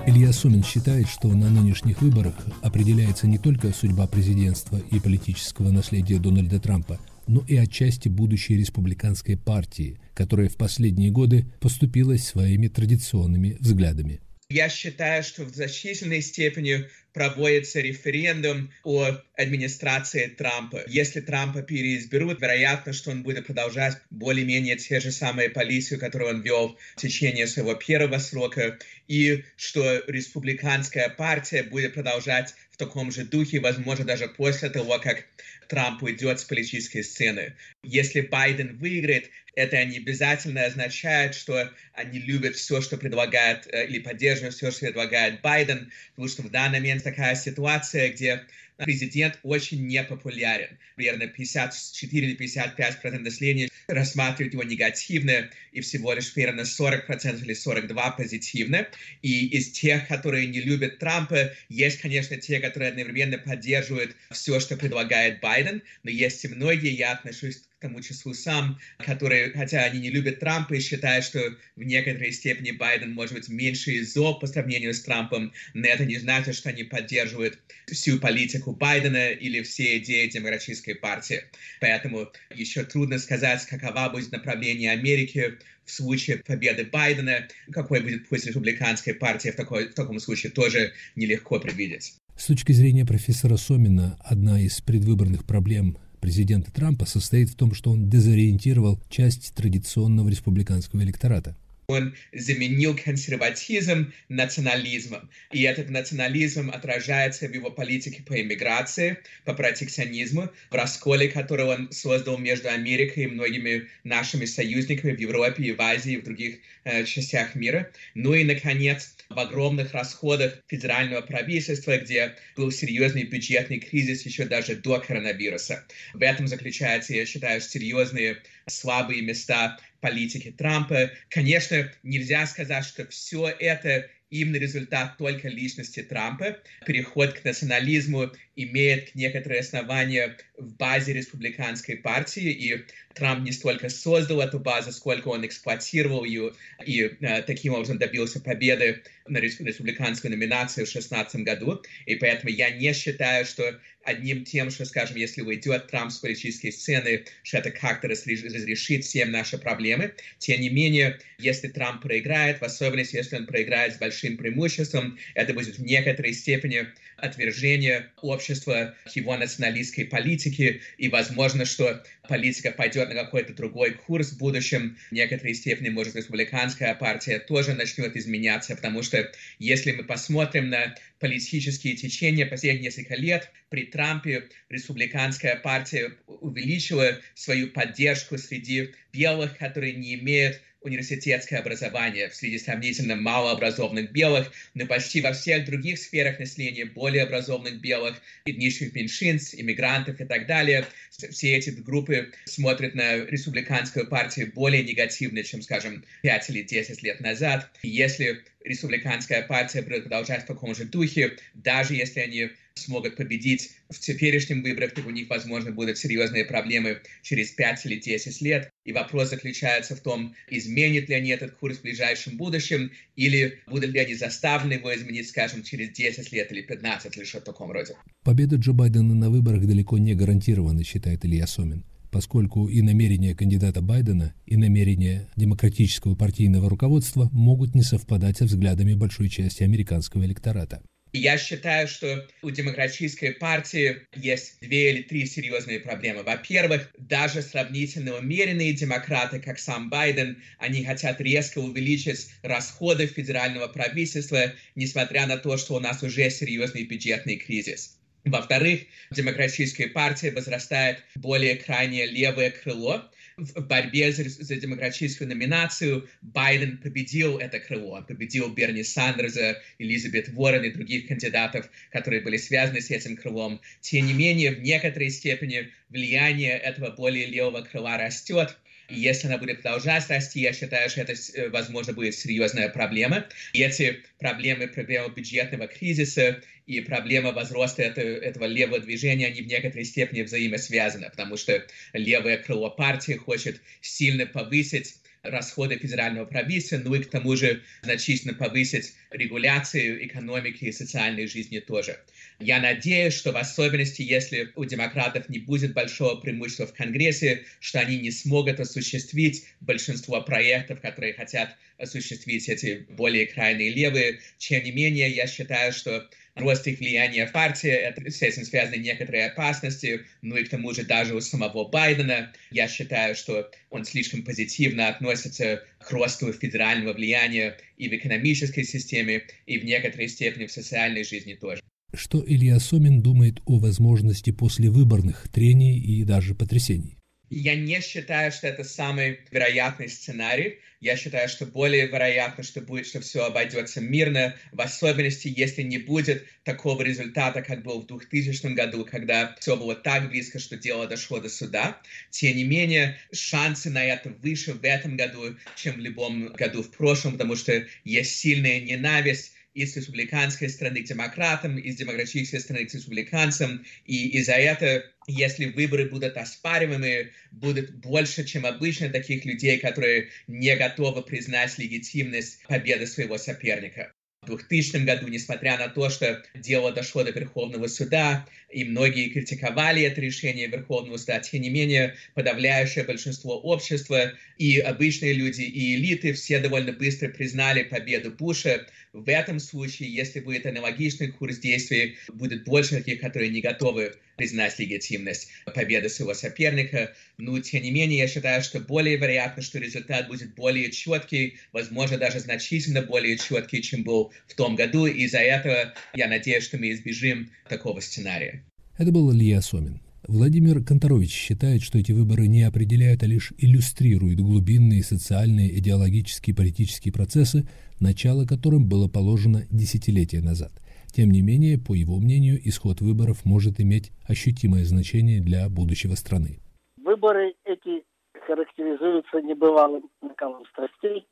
Илья 0.05 0.31
Сумин 0.31 0.63
считает, 0.63 1.07
что 1.09 1.29
на 1.29 1.49
нынешних 1.49 1.99
выборах 2.03 2.35
определяется 2.61 3.25
не 3.25 3.39
только 3.39 3.73
судьба 3.73 4.05
президентства 4.05 4.77
и 4.91 4.99
политического 4.99 5.71
наследия 5.71 6.19
Дональда 6.19 6.59
Трампа, 6.59 6.99
но 7.27 7.43
и 7.47 7.55
отчасти 7.57 8.07
будущей 8.09 8.57
республиканской 8.57 9.37
партии, 9.37 9.99
которая 10.13 10.49
в 10.49 10.57
последние 10.57 11.11
годы 11.11 11.45
поступилась 11.59 12.25
своими 12.25 12.67
традиционными 12.67 13.57
взглядами. 13.59 14.21
Я 14.49 14.69
считаю, 14.69 15.23
что 15.23 15.43
в 15.43 15.53
значительной 15.53 16.21
степени 16.21 16.87
проводится 17.11 17.81
референдум 17.81 18.71
о 18.83 19.17
администрации 19.35 20.27
Трампа. 20.27 20.83
Если 20.87 21.19
Трампа 21.19 21.63
переизберут, 21.63 22.39
вероятно, 22.39 22.93
что 22.93 23.11
он 23.11 23.23
будет 23.23 23.47
продолжать 23.47 23.97
более-менее 24.09 24.77
те 24.77 24.99
же 25.01 25.11
самые 25.11 25.49
полицию, 25.49 25.99
которую 25.99 26.29
он 26.29 26.41
вел 26.41 26.77
в 26.95 27.01
течение 27.01 27.47
своего 27.47 27.73
первого 27.73 28.19
срока, 28.19 28.77
и 29.07 29.43
что 29.57 30.01
республиканская 30.07 31.09
партия 31.09 31.63
будет 31.63 31.95
продолжать 31.95 32.53
в 32.77 32.79
таком 32.79 33.11
же 33.11 33.25
духе, 33.25 33.59
возможно, 33.59 34.05
даже 34.05 34.27
после 34.27 34.69
того, 34.69 34.99
как 34.99 35.25
Трамп 35.67 36.03
уйдет 36.03 36.39
с 36.39 36.43
политической 36.43 37.01
сцены. 37.01 37.55
Если 37.81 38.21
Байден 38.21 38.77
выиграет, 38.77 39.31
это 39.55 39.83
не 39.83 39.97
обязательно 39.97 40.63
означает, 40.63 41.33
что 41.33 41.71
они 41.93 42.19
любят 42.19 42.55
все, 42.55 42.79
что 42.79 42.97
предлагает, 42.97 43.65
э, 43.73 43.87
или 43.87 43.97
поддерживают 43.97 44.53
все, 44.53 44.69
что 44.69 44.85
предлагает 44.85 45.41
Байден, 45.41 45.91
потому 46.11 46.27
что 46.27 46.43
в 46.43 46.51
данный 46.51 46.77
момент 46.77 47.03
такая 47.03 47.33
ситуация, 47.33 48.09
где 48.09 48.45
президент 48.77 49.39
очень 49.43 49.85
непопулярен. 49.87 50.77
Примерно 50.95 51.27
54 51.27 52.27
или 52.27 52.35
55 52.35 53.01
процентов 53.01 53.21
населения 53.21 53.69
рассматривают 53.87 54.53
его 54.53 54.63
негативно, 54.63 55.49
и 55.71 55.81
всего 55.81 56.13
лишь 56.13 56.33
примерно 56.33 56.65
40 56.65 57.05
процентов 57.05 57.43
или 57.43 57.53
42 57.53 58.11
позитивно. 58.11 58.87
И 59.21 59.47
из 59.47 59.71
тех, 59.71 60.07
которые 60.07 60.47
не 60.47 60.61
любят 60.61 60.99
Трампа, 60.99 61.53
есть, 61.69 61.99
конечно, 62.01 62.37
те, 62.37 62.59
которые 62.59 62.89
одновременно 62.89 63.37
поддерживают 63.37 64.15
все, 64.31 64.59
что 64.59 64.77
предлагает 64.77 65.39
Байден, 65.39 65.81
но 66.03 66.11
есть 66.11 66.43
и 66.45 66.47
многие, 66.47 66.91
я 66.91 67.13
отношусь 67.13 67.61
тому 67.79 68.01
числу 68.01 68.33
сам, 68.33 68.79
которые, 68.97 69.51
хотя 69.51 69.83
они 69.83 69.99
не 69.99 70.09
любят 70.09 70.39
Трампа 70.39 70.73
и 70.73 70.79
считают, 70.79 71.23
что 71.23 71.39
в 71.75 71.83
некоторой 71.83 72.31
степени 72.31 72.71
Байден 72.71 73.13
может 73.13 73.35
быть 73.35 73.49
меньше 73.49 74.03
зол 74.03 74.39
по 74.39 74.47
сравнению 74.47 74.93
с 74.93 75.01
Трампом, 75.01 75.53
но 75.73 75.87
это 75.87 76.05
не 76.05 76.17
значит, 76.17 76.55
что 76.55 76.69
они 76.69 76.83
поддерживают 76.83 77.59
всю 77.87 78.19
политику 78.19 78.73
Байдена 78.73 79.29
или 79.29 79.61
все 79.61 79.97
идеи 79.99 80.27
демократической 80.27 80.95
партии. 80.95 81.43
Поэтому 81.79 82.31
еще 82.53 82.83
трудно 82.83 83.19
сказать, 83.19 83.65
какова 83.65 84.09
будет 84.09 84.31
направление 84.31 84.91
Америки 84.91 85.53
в 85.85 85.91
случае 85.91 86.37
победы 86.37 86.83
Байдена, 86.85 87.47
какой 87.71 88.01
будет 88.01 88.27
путь 88.27 88.45
республиканской 88.45 89.13
партии 89.13 89.49
в, 89.49 89.55
такой, 89.55 89.87
в 89.87 89.93
таком 89.93 90.19
случае 90.19 90.51
тоже 90.51 90.93
нелегко 91.15 91.59
предвидеть. 91.59 92.15
С 92.35 92.45
точки 92.45 92.71
зрения 92.71 93.05
профессора 93.05 93.57
Сомина, 93.57 94.19
одна 94.23 94.61
из 94.61 94.81
предвыборных 94.81 95.45
проблем 95.45 95.97
президента 96.19 96.71
Трампа 96.71 97.05
состоит 97.05 97.49
в 97.49 97.55
том, 97.55 97.73
что 97.73 97.91
он 97.91 98.09
дезориентировал 98.09 98.99
часть 99.09 99.53
традиционного 99.53 100.29
республиканского 100.29 101.01
электората. 101.01 101.55
Он 101.89 102.13
заменил 102.33 102.97
консерватизм 102.97 104.11
национализмом. 104.27 105.29
И 105.53 105.63
этот 105.63 105.89
национализм 105.89 106.69
отражается 106.69 107.47
в 107.47 107.53
его 107.53 107.71
политике 107.71 108.23
по 108.23 108.41
иммиграции, 108.41 109.19
по 109.45 109.53
протекционизму, 109.53 110.51
в 110.69 110.75
расколе, 110.75 111.29
который 111.29 111.65
он 111.65 111.89
создал 111.93 112.37
между 112.39 112.67
Америкой 112.67 113.23
и 113.23 113.27
многими 113.27 113.87
нашими 114.03 114.43
союзниками 114.43 115.13
в 115.13 115.19
Европе 115.21 115.63
и 115.63 115.71
в 115.71 115.79
Азии 115.79 116.15
и 116.15 116.17
в 116.17 116.25
других 116.25 116.57
э, 116.83 117.05
частях 117.05 117.55
мира. 117.55 117.89
Ну 118.15 118.33
и, 118.33 118.43
наконец, 118.43 119.15
в 119.29 119.39
огромных 119.39 119.93
расходах 119.93 120.61
федерального 120.67 121.21
правительства, 121.21 121.97
где 121.97 122.35
был 122.57 122.69
серьезный 122.69 123.23
бюджетный 123.23 123.79
кризис 123.79 124.25
еще 124.25 124.43
даже 124.43 124.75
до 124.75 124.99
коронавируса. 124.99 125.85
В 126.13 126.21
этом 126.21 126.47
заключается, 126.47 127.13
я 127.13 127.25
считаю, 127.25 127.61
серьезные 127.61 128.41
слабые 128.67 129.21
места 129.21 129.79
политики 130.01 130.51
Трампа. 130.51 131.11
Конечно, 131.29 131.91
нельзя 132.03 132.45
сказать, 132.45 132.85
что 132.85 133.07
все 133.07 133.47
это 133.47 134.09
именно 134.29 134.57
результат 134.57 135.17
только 135.17 135.47
личности 135.47 136.03
Трампа. 136.03 136.57
Переход 136.85 137.33
к 137.33 137.43
национализму 137.43 138.31
имеет 138.55 139.15
некоторые 139.15 139.61
основания 139.61 140.37
в 140.57 140.75
базе 140.75 141.13
республиканской 141.13 141.97
партии, 141.97 142.51
и 142.51 142.85
Трамп 143.17 143.43
не 143.43 143.51
столько 143.51 143.89
создал 143.89 144.41
эту 144.41 144.59
базу, 144.59 144.91
сколько 144.91 145.29
он 145.29 145.45
эксплуатировал 145.45 146.23
ее, 146.23 146.53
и 146.85 147.01
э, 147.19 147.41
таким 147.41 147.73
образом 147.73 147.97
добился 147.97 148.39
победы 148.39 149.01
на 149.27 149.39
республиканскую 149.39 150.31
номинацию 150.31 150.85
в 150.85 150.91
2016 150.91 151.43
году. 151.43 151.81
И 152.05 152.15
поэтому 152.15 152.51
я 152.51 152.69
не 152.69 152.93
считаю, 152.93 153.45
что 153.45 153.79
одним 154.03 154.45
тем, 154.45 154.71
что, 154.71 154.85
скажем, 154.85 155.17
если 155.17 155.41
уйдет 155.41 155.87
Трамп 155.87 156.11
с 156.11 156.19
политической 156.19 156.71
сцены, 156.71 157.25
что 157.43 157.57
это 157.57 157.71
как-то 157.71 158.07
разрешит 158.07 159.03
всем 159.03 159.31
наши 159.31 159.57
проблемы. 159.57 160.13
Тем 160.37 160.61
не 160.61 160.69
менее, 160.69 161.19
если 161.39 161.67
Трамп 161.67 162.01
проиграет, 162.01 162.61
в 162.61 162.63
особенности, 162.63 163.17
если 163.17 163.35
он 163.35 163.47
проиграет 163.47 163.95
с 163.95 163.97
большим 163.97 164.37
преимуществом, 164.37 165.17
это 165.33 165.53
будет 165.53 165.77
в 165.77 165.83
некоторой 165.83 166.33
степени 166.33 166.87
отвержение 167.17 168.09
общества 168.21 168.95
к 169.05 169.15
его 169.15 169.35
националистской 169.35 170.05
политике, 170.05 170.81
и 170.97 171.09
возможно, 171.09 171.65
что 171.65 172.03
политика 172.27 172.71
пойдет 172.71 173.09
на 173.09 173.15
какой-то 173.15 173.53
другой 173.53 173.91
курс 173.91 174.31
в 174.31 174.37
будущем. 174.37 174.97
В 175.09 175.13
некоторой 175.13 175.53
степени, 175.53 175.89
может, 175.89 176.15
республиканская 176.15 176.93
партия 176.95 177.39
тоже 177.39 177.73
начнет 177.73 178.15
изменяться, 178.15 178.75
потому 178.75 179.03
что 179.03 179.31
если 179.59 179.91
мы 179.91 180.03
посмотрим 180.03 180.69
на 180.69 180.95
политические 181.19 181.95
течения 181.95 182.45
последних 182.45 182.83
несколько 182.83 183.15
лет, 183.15 183.51
при 183.69 183.85
Трампе 183.85 184.49
республиканская 184.69 185.55
партия 185.55 186.13
увеличила 186.27 187.19
свою 187.33 187.69
поддержку 187.69 188.37
среди 188.37 188.93
белых, 189.11 189.57
которые 189.57 189.93
не 189.93 190.15
имеют 190.15 190.61
университетское 190.87 191.59
образование 191.59 192.29
среди 192.31 192.57
сравнительно 192.57 193.15
малообразованных 193.15 194.11
белых, 194.11 194.51
но 194.73 194.85
почти 194.85 195.21
во 195.21 195.33
всех 195.33 195.65
других 195.65 195.99
сферах 195.99 196.39
населения 196.39 196.85
более 196.85 197.23
образованных 197.23 197.79
белых, 197.79 198.21
этнических 198.45 198.93
меньшинств, 198.93 199.55
иммигрантов 199.57 200.19
и 200.19 200.25
так 200.25 200.47
далее. 200.47 200.85
Все 201.11 201.55
эти 201.55 201.69
группы 201.69 202.31
смотрят 202.45 202.95
на 202.95 203.17
республиканскую 203.17 204.07
партию 204.07 204.51
более 204.53 204.83
негативно, 204.83 205.43
чем, 205.43 205.61
скажем, 205.61 206.03
5 206.23 206.49
или 206.49 206.63
10 206.63 207.03
лет 207.03 207.19
назад. 207.21 207.69
И 207.83 207.89
если 207.89 208.43
республиканская 208.63 209.43
партия 209.43 209.81
будет 209.81 210.03
продолжать 210.03 210.43
в 210.43 210.47
таком 210.47 210.75
же 210.75 210.85
духе, 210.85 211.37
даже 211.53 211.93
если 211.93 212.19
они 212.19 212.49
смогут 212.77 213.15
победить 213.15 213.71
в 213.89 213.99
теперешнем 213.99 214.61
выборах, 214.61 214.93
то 214.93 215.01
у 215.01 215.09
них, 215.09 215.29
возможно, 215.29 215.71
будут 215.71 215.97
серьезные 215.97 216.45
проблемы 216.45 217.01
через 217.21 217.51
5 217.51 217.85
или 217.85 217.99
10 217.99 218.41
лет. 218.41 218.69
И 218.85 218.93
вопрос 218.93 219.29
заключается 219.29 219.95
в 219.95 219.99
том, 219.99 220.35
изменит 220.49 221.09
ли 221.09 221.15
они 221.15 221.29
этот 221.29 221.55
курс 221.55 221.77
в 221.77 221.81
ближайшем 221.81 222.37
будущем, 222.37 222.91
или 223.15 223.59
будут 223.67 223.91
ли 223.91 223.99
они 223.99 224.15
заставлены 224.15 224.73
его 224.73 224.95
изменить, 224.95 225.29
скажем, 225.29 225.63
через 225.63 225.89
10 225.89 226.31
лет 226.31 226.51
или 226.51 226.61
15 226.61 227.17
или 227.17 227.23
что-то 227.23 227.51
в 227.51 227.53
таком 227.53 227.71
роде. 227.71 227.95
Победа 228.23 228.55
Джо 228.57 228.73
Байдена 228.73 229.13
на 229.13 229.29
выборах 229.29 229.65
далеко 229.65 229.97
не 229.97 230.13
гарантирована, 230.13 230.83
считает 230.83 231.25
Илья 231.25 231.47
Сомин 231.47 231.83
поскольку 232.11 232.67
и 232.67 232.81
намерения 232.81 233.35
кандидата 233.35 233.81
Байдена, 233.81 234.33
и 234.45 234.57
намерения 234.57 235.27
демократического 235.35 236.15
партийного 236.15 236.69
руководства 236.69 237.29
могут 237.31 237.75
не 237.75 237.83
совпадать 237.83 238.37
со 238.37 238.45
взглядами 238.45 238.93
большой 238.93 239.29
части 239.29 239.63
американского 239.63 240.25
электората. 240.25 240.81
Я 241.17 241.39
считаю, 241.39 241.87
что 241.87 242.27
у 242.43 242.51
демократической 242.51 243.31
партии 243.31 244.01
есть 244.15 244.59
две 244.61 244.91
или 244.91 245.01
три 245.01 245.25
серьезные 245.25 245.79
проблемы. 245.79 246.21
Во-первых, 246.21 246.91
даже 246.99 247.41
сравнительно 247.41 248.17
умеренные 248.17 248.71
демократы, 248.73 249.39
как 249.39 249.57
сам 249.57 249.89
Байден, 249.89 250.43
они 250.59 250.85
хотят 250.85 251.19
резко 251.19 251.57
увеличить 251.57 252.27
расходы 252.43 253.07
федерального 253.07 253.67
правительства, 253.67 254.53
несмотря 254.75 255.25
на 255.25 255.37
то, 255.37 255.57
что 255.57 255.73
у 255.73 255.79
нас 255.79 256.03
уже 256.03 256.29
серьезный 256.29 256.83
бюджетный 256.83 257.37
кризис. 257.37 257.97
Во-вторых, 258.23 258.81
демократическая 259.09 259.87
партия 259.87 260.29
возрастает 260.29 261.03
более 261.15 261.55
крайнее 261.55 262.05
левое 262.05 262.51
крыло, 262.51 263.09
в 263.37 263.67
борьбе 263.67 264.11
за, 264.11 264.27
за 264.27 264.55
демократическую 264.55 265.27
номинацию 265.27 266.09
Байден 266.21 266.77
победил 266.77 267.37
это 267.37 267.59
крыло. 267.59 268.01
Победил 268.01 268.51
Берни 268.51 268.83
Сандерса, 268.83 269.61
Элизабет 269.77 270.29
Уоррен 270.35 270.63
и 270.63 270.71
других 270.71 271.07
кандидатов, 271.07 271.69
которые 271.91 272.21
были 272.21 272.37
связаны 272.37 272.81
с 272.81 272.89
этим 272.89 273.15
крылом. 273.15 273.61
Тем 273.81 274.07
не 274.07 274.13
менее, 274.13 274.51
в 274.51 274.61
некоторой 274.61 275.11
степени 275.11 275.71
влияние 275.89 276.57
этого 276.57 276.89
более 276.89 277.27
левого 277.27 277.61
крыла 277.61 277.97
растет. 277.97 278.57
И 278.87 278.99
если 278.99 279.27
она 279.27 279.37
будет 279.37 279.61
продолжать 279.61 280.09
расти, 280.09 280.39
я 280.39 280.53
считаю, 280.53 280.89
что 280.89 281.01
это, 281.01 281.13
э, 281.33 281.49
возможно, 281.49 281.93
будет 281.93 282.15
серьезная 282.15 282.69
проблема. 282.69 283.27
И 283.53 283.61
эти 283.61 284.03
проблемы, 284.17 284.67
проблема 284.67 285.09
бюджетного 285.09 285.67
кризиса 285.67 286.41
и 286.67 286.79
проблема 286.81 287.31
возроста 287.33 287.83
этого, 287.83 288.05
этого 288.05 288.45
левого 288.45 288.79
движения, 288.79 289.27
они 289.27 289.41
в 289.41 289.47
некоторой 289.47 289.85
степени 289.85 290.21
взаимосвязаны, 290.21 291.09
потому 291.09 291.37
что 291.37 291.65
левое 291.93 292.37
крыло 292.37 292.69
партии 292.69 293.13
хочет 293.13 293.61
сильно 293.81 294.25
повысить 294.25 294.95
расходы 295.23 295.77
федерального 295.77 296.25
правительства, 296.25 296.77
ну 296.77 296.93
и 296.95 297.03
к 297.03 297.09
тому 297.09 297.35
же 297.35 297.63
значительно 297.81 298.33
повысить 298.33 298.93
регуляцию 299.09 300.05
экономики 300.05 300.65
и 300.65 300.71
социальной 300.71 301.27
жизни 301.27 301.59
тоже. 301.59 301.99
Я 302.39 302.59
надеюсь, 302.59 303.15
что 303.15 303.31
в 303.31 303.37
особенности, 303.37 304.03
если 304.03 304.51
у 304.55 304.63
демократов 304.63 305.27
не 305.27 305.39
будет 305.39 305.73
большого 305.73 306.21
преимущества 306.21 306.67
в 306.67 306.73
Конгрессе, 306.73 307.45
что 307.59 307.79
они 307.79 307.97
не 307.97 308.11
смогут 308.11 308.59
осуществить 308.59 309.45
большинство 309.59 310.21
проектов, 310.21 310.79
которые 310.79 311.13
хотят 311.13 311.57
осуществить 311.79 312.47
эти 312.47 312.85
более 312.89 313.25
крайние 313.25 313.71
левые. 313.71 314.19
Тем 314.37 314.63
не 314.63 314.71
менее, 314.71 315.09
я 315.09 315.25
считаю, 315.25 315.73
что 315.73 316.07
рост 316.35 316.67
их 316.67 316.77
влияния 316.77 317.25
в 317.25 317.31
партии, 317.31 317.71
это, 317.71 318.07
с 318.09 318.21
этим 318.21 318.45
связаны 318.45 318.75
некоторые 318.75 319.27
опасности, 319.27 320.05
ну 320.21 320.37
и 320.37 320.43
к 320.43 320.49
тому 320.49 320.73
же 320.75 320.83
даже 320.83 321.15
у 321.15 321.21
самого 321.21 321.67
Байдена, 321.67 322.33
я 322.51 322.67
считаю, 322.67 323.15
что 323.15 323.49
он 323.71 323.83
слишком 323.83 324.23
позитивно 324.23 324.89
относится 324.89 325.63
к 325.79 325.91
росту 325.91 326.31
федерального 326.31 326.93
влияния 326.93 327.57
и 327.77 327.89
в 327.89 327.93
экономической 327.93 328.63
системе, 328.63 329.23
и 329.47 329.57
в 329.57 329.65
некоторой 329.65 330.07
степени 330.07 330.45
в 330.45 330.51
социальной 330.51 331.03
жизни 331.03 331.33
тоже. 331.33 331.61
Что 331.93 332.21
Илья 332.25 332.59
Сомин 332.59 333.01
думает 333.01 333.39
о 333.45 333.59
возможности 333.59 334.31
послевыборных 334.31 335.29
трений 335.29 335.79
и 335.79 336.03
даже 336.03 336.35
потрясений? 336.35 336.97
Я 337.29 337.55
не 337.55 337.81
считаю, 337.81 338.31
что 338.31 338.47
это 338.47 338.63
самый 338.63 339.19
вероятный 339.31 339.89
сценарий. 339.89 340.59
Я 340.79 340.95
считаю, 340.95 341.27
что 341.27 341.45
более 341.45 341.87
вероятно, 341.87 342.43
что 342.43 342.61
будет, 342.61 342.87
что 342.87 343.01
все 343.01 343.25
обойдется 343.25 343.81
мирно, 343.81 344.35
в 344.51 344.61
особенности, 344.61 345.33
если 345.35 345.63
не 345.63 345.77
будет 345.77 346.25
такого 346.43 346.81
результата, 346.83 347.41
как 347.41 347.63
был 347.63 347.81
в 347.81 347.87
2000 347.87 348.53
году, 348.53 348.85
когда 348.85 349.35
все 349.39 349.57
было 349.57 349.75
так 349.75 350.09
близко, 350.09 350.39
что 350.39 350.55
дело 350.55 350.87
дошло 350.87 351.19
до 351.19 351.29
суда. 351.29 351.81
Тем 352.11 352.37
не 352.37 352.43
менее, 352.43 352.97
шансы 353.11 353.69
на 353.69 353.83
это 353.83 354.09
выше 354.09 354.53
в 354.53 354.63
этом 354.63 354.95
году, 354.95 355.35
чем 355.55 355.75
в 355.75 355.79
любом 355.79 356.27
году 356.27 356.63
в 356.63 356.71
прошлом, 356.71 357.13
потому 357.13 357.35
что 357.35 357.65
есть 357.83 358.15
сильная 358.17 358.61
ненависть 358.61 359.33
из 359.57 359.75
республиканской 359.75 360.49
страны 360.49 360.81
к 360.83 360.85
демократам, 360.85 361.57
из 361.57 361.77
демократической 361.77 362.37
страны 362.37 362.65
к 362.65 362.73
республиканцам, 362.73 363.65
и 363.85 364.09
из-за 364.19 364.33
этого, 364.33 364.83
если 365.07 365.45
выборы 365.45 365.89
будут 365.89 366.15
оспариваемы, 366.15 367.11
будет 367.31 367.75
больше, 367.77 368.23
чем 368.23 368.45
обычно, 368.45 368.89
таких 368.89 369.25
людей, 369.25 369.57
которые 369.57 370.09
не 370.27 370.55
готовы 370.55 371.01
признать 371.01 371.57
легитимность 371.57 372.43
победы 372.47 372.85
своего 372.85 373.17
соперника. 373.17 373.91
2000 374.27 374.85
году, 374.85 375.07
несмотря 375.07 375.57
на 375.57 375.69
то, 375.69 375.89
что 375.89 376.23
дело 376.35 376.71
дошло 376.71 377.03
до 377.03 377.11
Верховного 377.11 377.67
суда, 377.67 378.25
и 378.49 378.63
многие 378.63 379.09
критиковали 379.09 379.81
это 379.83 380.01
решение 380.01 380.47
Верховного 380.47 380.97
суда, 380.97 381.19
тем 381.19 381.41
не 381.41 381.49
менее, 381.49 381.95
подавляющее 382.13 382.83
большинство 382.83 383.39
общества, 383.39 384.13
и 384.37 384.59
обычные 384.59 385.13
люди, 385.13 385.41
и 385.41 385.75
элиты, 385.75 386.13
все 386.13 386.39
довольно 386.39 386.73
быстро 386.73 387.09
признали 387.09 387.63
победу 387.63 388.11
Буша 388.11 388.67
в 389.03 389.09
этом 389.09 389.39
случае, 389.39 389.93
если 389.93 390.19
будет 390.19 390.45
аналогичный 390.45 391.11
курс 391.11 391.37
действий, 391.37 391.97
будет 392.13 392.43
больше 392.43 392.77
таких, 392.77 392.99
которые 392.99 393.29
не 393.29 393.41
готовы 393.41 393.93
признать 394.17 394.57
легитимность 394.57 395.29
победы 395.53 395.89
своего 395.89 396.13
соперника. 396.13 396.93
Но, 397.17 397.39
тем 397.39 397.63
не 397.63 397.71
менее, 397.71 397.99
я 397.99 398.07
считаю, 398.07 398.41
что 398.41 398.59
более 398.59 398.97
вероятно, 398.97 399.43
что 399.43 399.59
результат 399.59 400.07
будет 400.07 400.33
более 400.35 400.71
четкий, 400.71 401.37
возможно, 401.53 401.97
даже 401.97 402.19
значительно 402.19 402.81
более 402.81 403.17
четкий, 403.17 403.61
чем 403.61 403.83
был 403.83 404.11
в 404.27 404.33
том 404.33 404.55
году. 404.55 404.87
И 404.87 405.03
из-за 405.03 405.19
этого 405.19 405.73
я 405.93 406.07
надеюсь, 406.07 406.43
что 406.43 406.57
мы 406.57 406.71
избежим 406.71 407.31
такого 407.47 407.79
сценария. 407.79 408.43
Это 408.77 408.91
был 408.91 409.13
Илья 409.13 409.41
Сомин. 409.41 409.79
Владимир 410.07 410.63
Конторович 410.63 411.11
считает, 411.11 411.61
что 411.61 411.77
эти 411.77 411.91
выборы 411.91 412.27
не 412.27 412.43
определяют, 412.43 413.03
а 413.03 413.07
лишь 413.07 413.33
иллюстрируют 413.37 414.21
глубинные 414.21 414.81
социальные, 414.81 415.59
идеологические, 415.59 416.33
политические 416.33 416.93
процессы, 416.93 417.43
начало 417.81 418.23
которым 418.25 418.69
было 418.69 418.87
положено 418.87 419.43
десятилетия 419.51 420.21
назад. 420.21 420.53
Тем 420.95 421.11
не 421.11 421.21
менее, 421.21 421.59
по 421.59 421.73
его 421.73 421.97
мнению, 421.99 422.39
исход 422.47 422.79
выборов 422.79 423.25
может 423.25 423.59
иметь 423.59 423.91
ощутимое 424.07 424.63
значение 424.63 425.19
для 425.19 425.49
будущего 425.49 425.95
страны. 425.95 426.39
Выборы 426.77 427.35
эти 427.43 427.83
характеризуются 428.25 429.21
небывалым 429.21 429.89
накалом 430.01 430.45
страстей. 430.53 431.05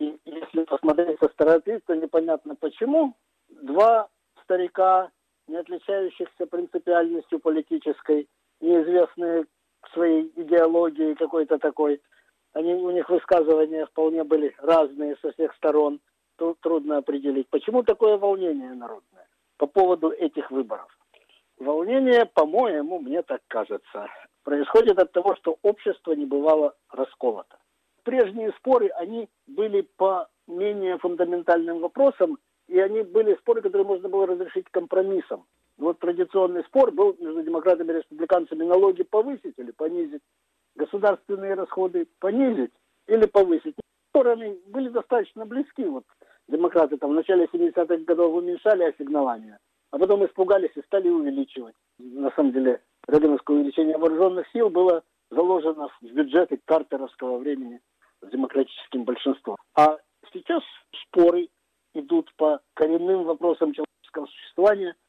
И 0.00 0.16
если 0.24 0.64
посмотреть 0.64 1.18
со 1.20 1.28
стороны, 1.34 1.80
то 1.86 1.94
непонятно 1.94 2.54
почему. 2.54 3.14
Два 3.62 4.08
старика, 4.42 5.10
не 5.48 5.56
отличающихся 5.56 6.46
принципиальностью 6.46 7.40
политической, 7.40 8.26
неизвестные 8.60 9.46
своей 9.92 10.32
идеологии 10.36 11.14
какой-то 11.14 11.58
такой. 11.58 12.00
Они, 12.52 12.74
у 12.74 12.90
них 12.90 13.08
высказывания 13.08 13.86
вполне 13.86 14.24
были 14.24 14.54
разные 14.58 15.16
со 15.22 15.32
всех 15.32 15.54
сторон. 15.54 16.00
Тут 16.36 16.60
трудно 16.60 16.98
определить. 16.98 17.48
Почему 17.50 17.82
такое 17.82 18.16
волнение 18.16 18.72
народное 18.74 19.26
по 19.56 19.66
поводу 19.66 20.10
этих 20.10 20.50
выборов? 20.50 20.88
Волнение, 21.58 22.24
по-моему, 22.26 23.00
мне 23.00 23.22
так 23.22 23.40
кажется, 23.48 24.08
происходит 24.44 24.98
от 24.98 25.12
того, 25.12 25.34
что 25.36 25.58
общество 25.62 26.12
не 26.12 26.24
бывало 26.24 26.74
расколото. 26.90 27.58
Прежние 28.04 28.52
споры, 28.52 28.88
они 28.88 29.28
были 29.46 29.82
по 29.96 30.28
менее 30.46 30.98
фундаментальным 30.98 31.80
вопросам, 31.80 32.38
и 32.68 32.78
они 32.78 33.02
были 33.02 33.34
споры, 33.36 33.60
которые 33.60 33.86
можно 33.86 34.08
было 34.08 34.26
разрешить 34.26 34.66
компромиссом. 34.70 35.44
Вот 35.88 36.00
традиционный 36.00 36.64
спор 36.64 36.92
был 36.92 37.16
между 37.18 37.42
демократами 37.42 37.92
и 37.92 37.96
республиканцами 37.96 38.62
налоги 38.62 39.04
повысить 39.04 39.54
или 39.56 39.70
понизить, 39.70 40.20
государственные 40.76 41.54
расходы 41.54 42.06
понизить 42.20 42.74
или 43.06 43.24
повысить. 43.24 43.74
Стороны 44.10 44.58
были 44.66 44.90
достаточно 44.90 45.46
близки. 45.46 45.86
Вот 45.86 46.04
демократы 46.46 46.98
там 46.98 47.12
в 47.12 47.14
начале 47.14 47.46
70-х 47.46 48.04
годов 48.04 48.34
уменьшали 48.34 48.82
ассигнования, 48.82 49.58
а 49.90 49.98
потом 49.98 50.26
испугались 50.26 50.76
и 50.76 50.82
стали 50.82 51.08
увеличивать. 51.08 51.74
На 51.98 52.30
самом 52.32 52.52
деле, 52.52 52.82
Рейгановское 53.06 53.56
увеличение 53.56 53.96
вооруженных 53.96 54.46
сил 54.52 54.68
было 54.68 55.02
заложено 55.30 55.88
в 55.88 56.04
бюджеты 56.04 56.60
картеровского 56.66 57.38
времени 57.38 57.80
с 58.20 58.28
демократическим 58.28 59.04
большинством. 59.04 59.56
А 59.74 59.96
сейчас 60.34 60.62
споры 61.06 61.48
идут 61.94 62.30
по 62.36 62.60
коренным 62.74 63.24
вопросам 63.24 63.72
человеческого 63.72 64.26
существования– 64.26 64.94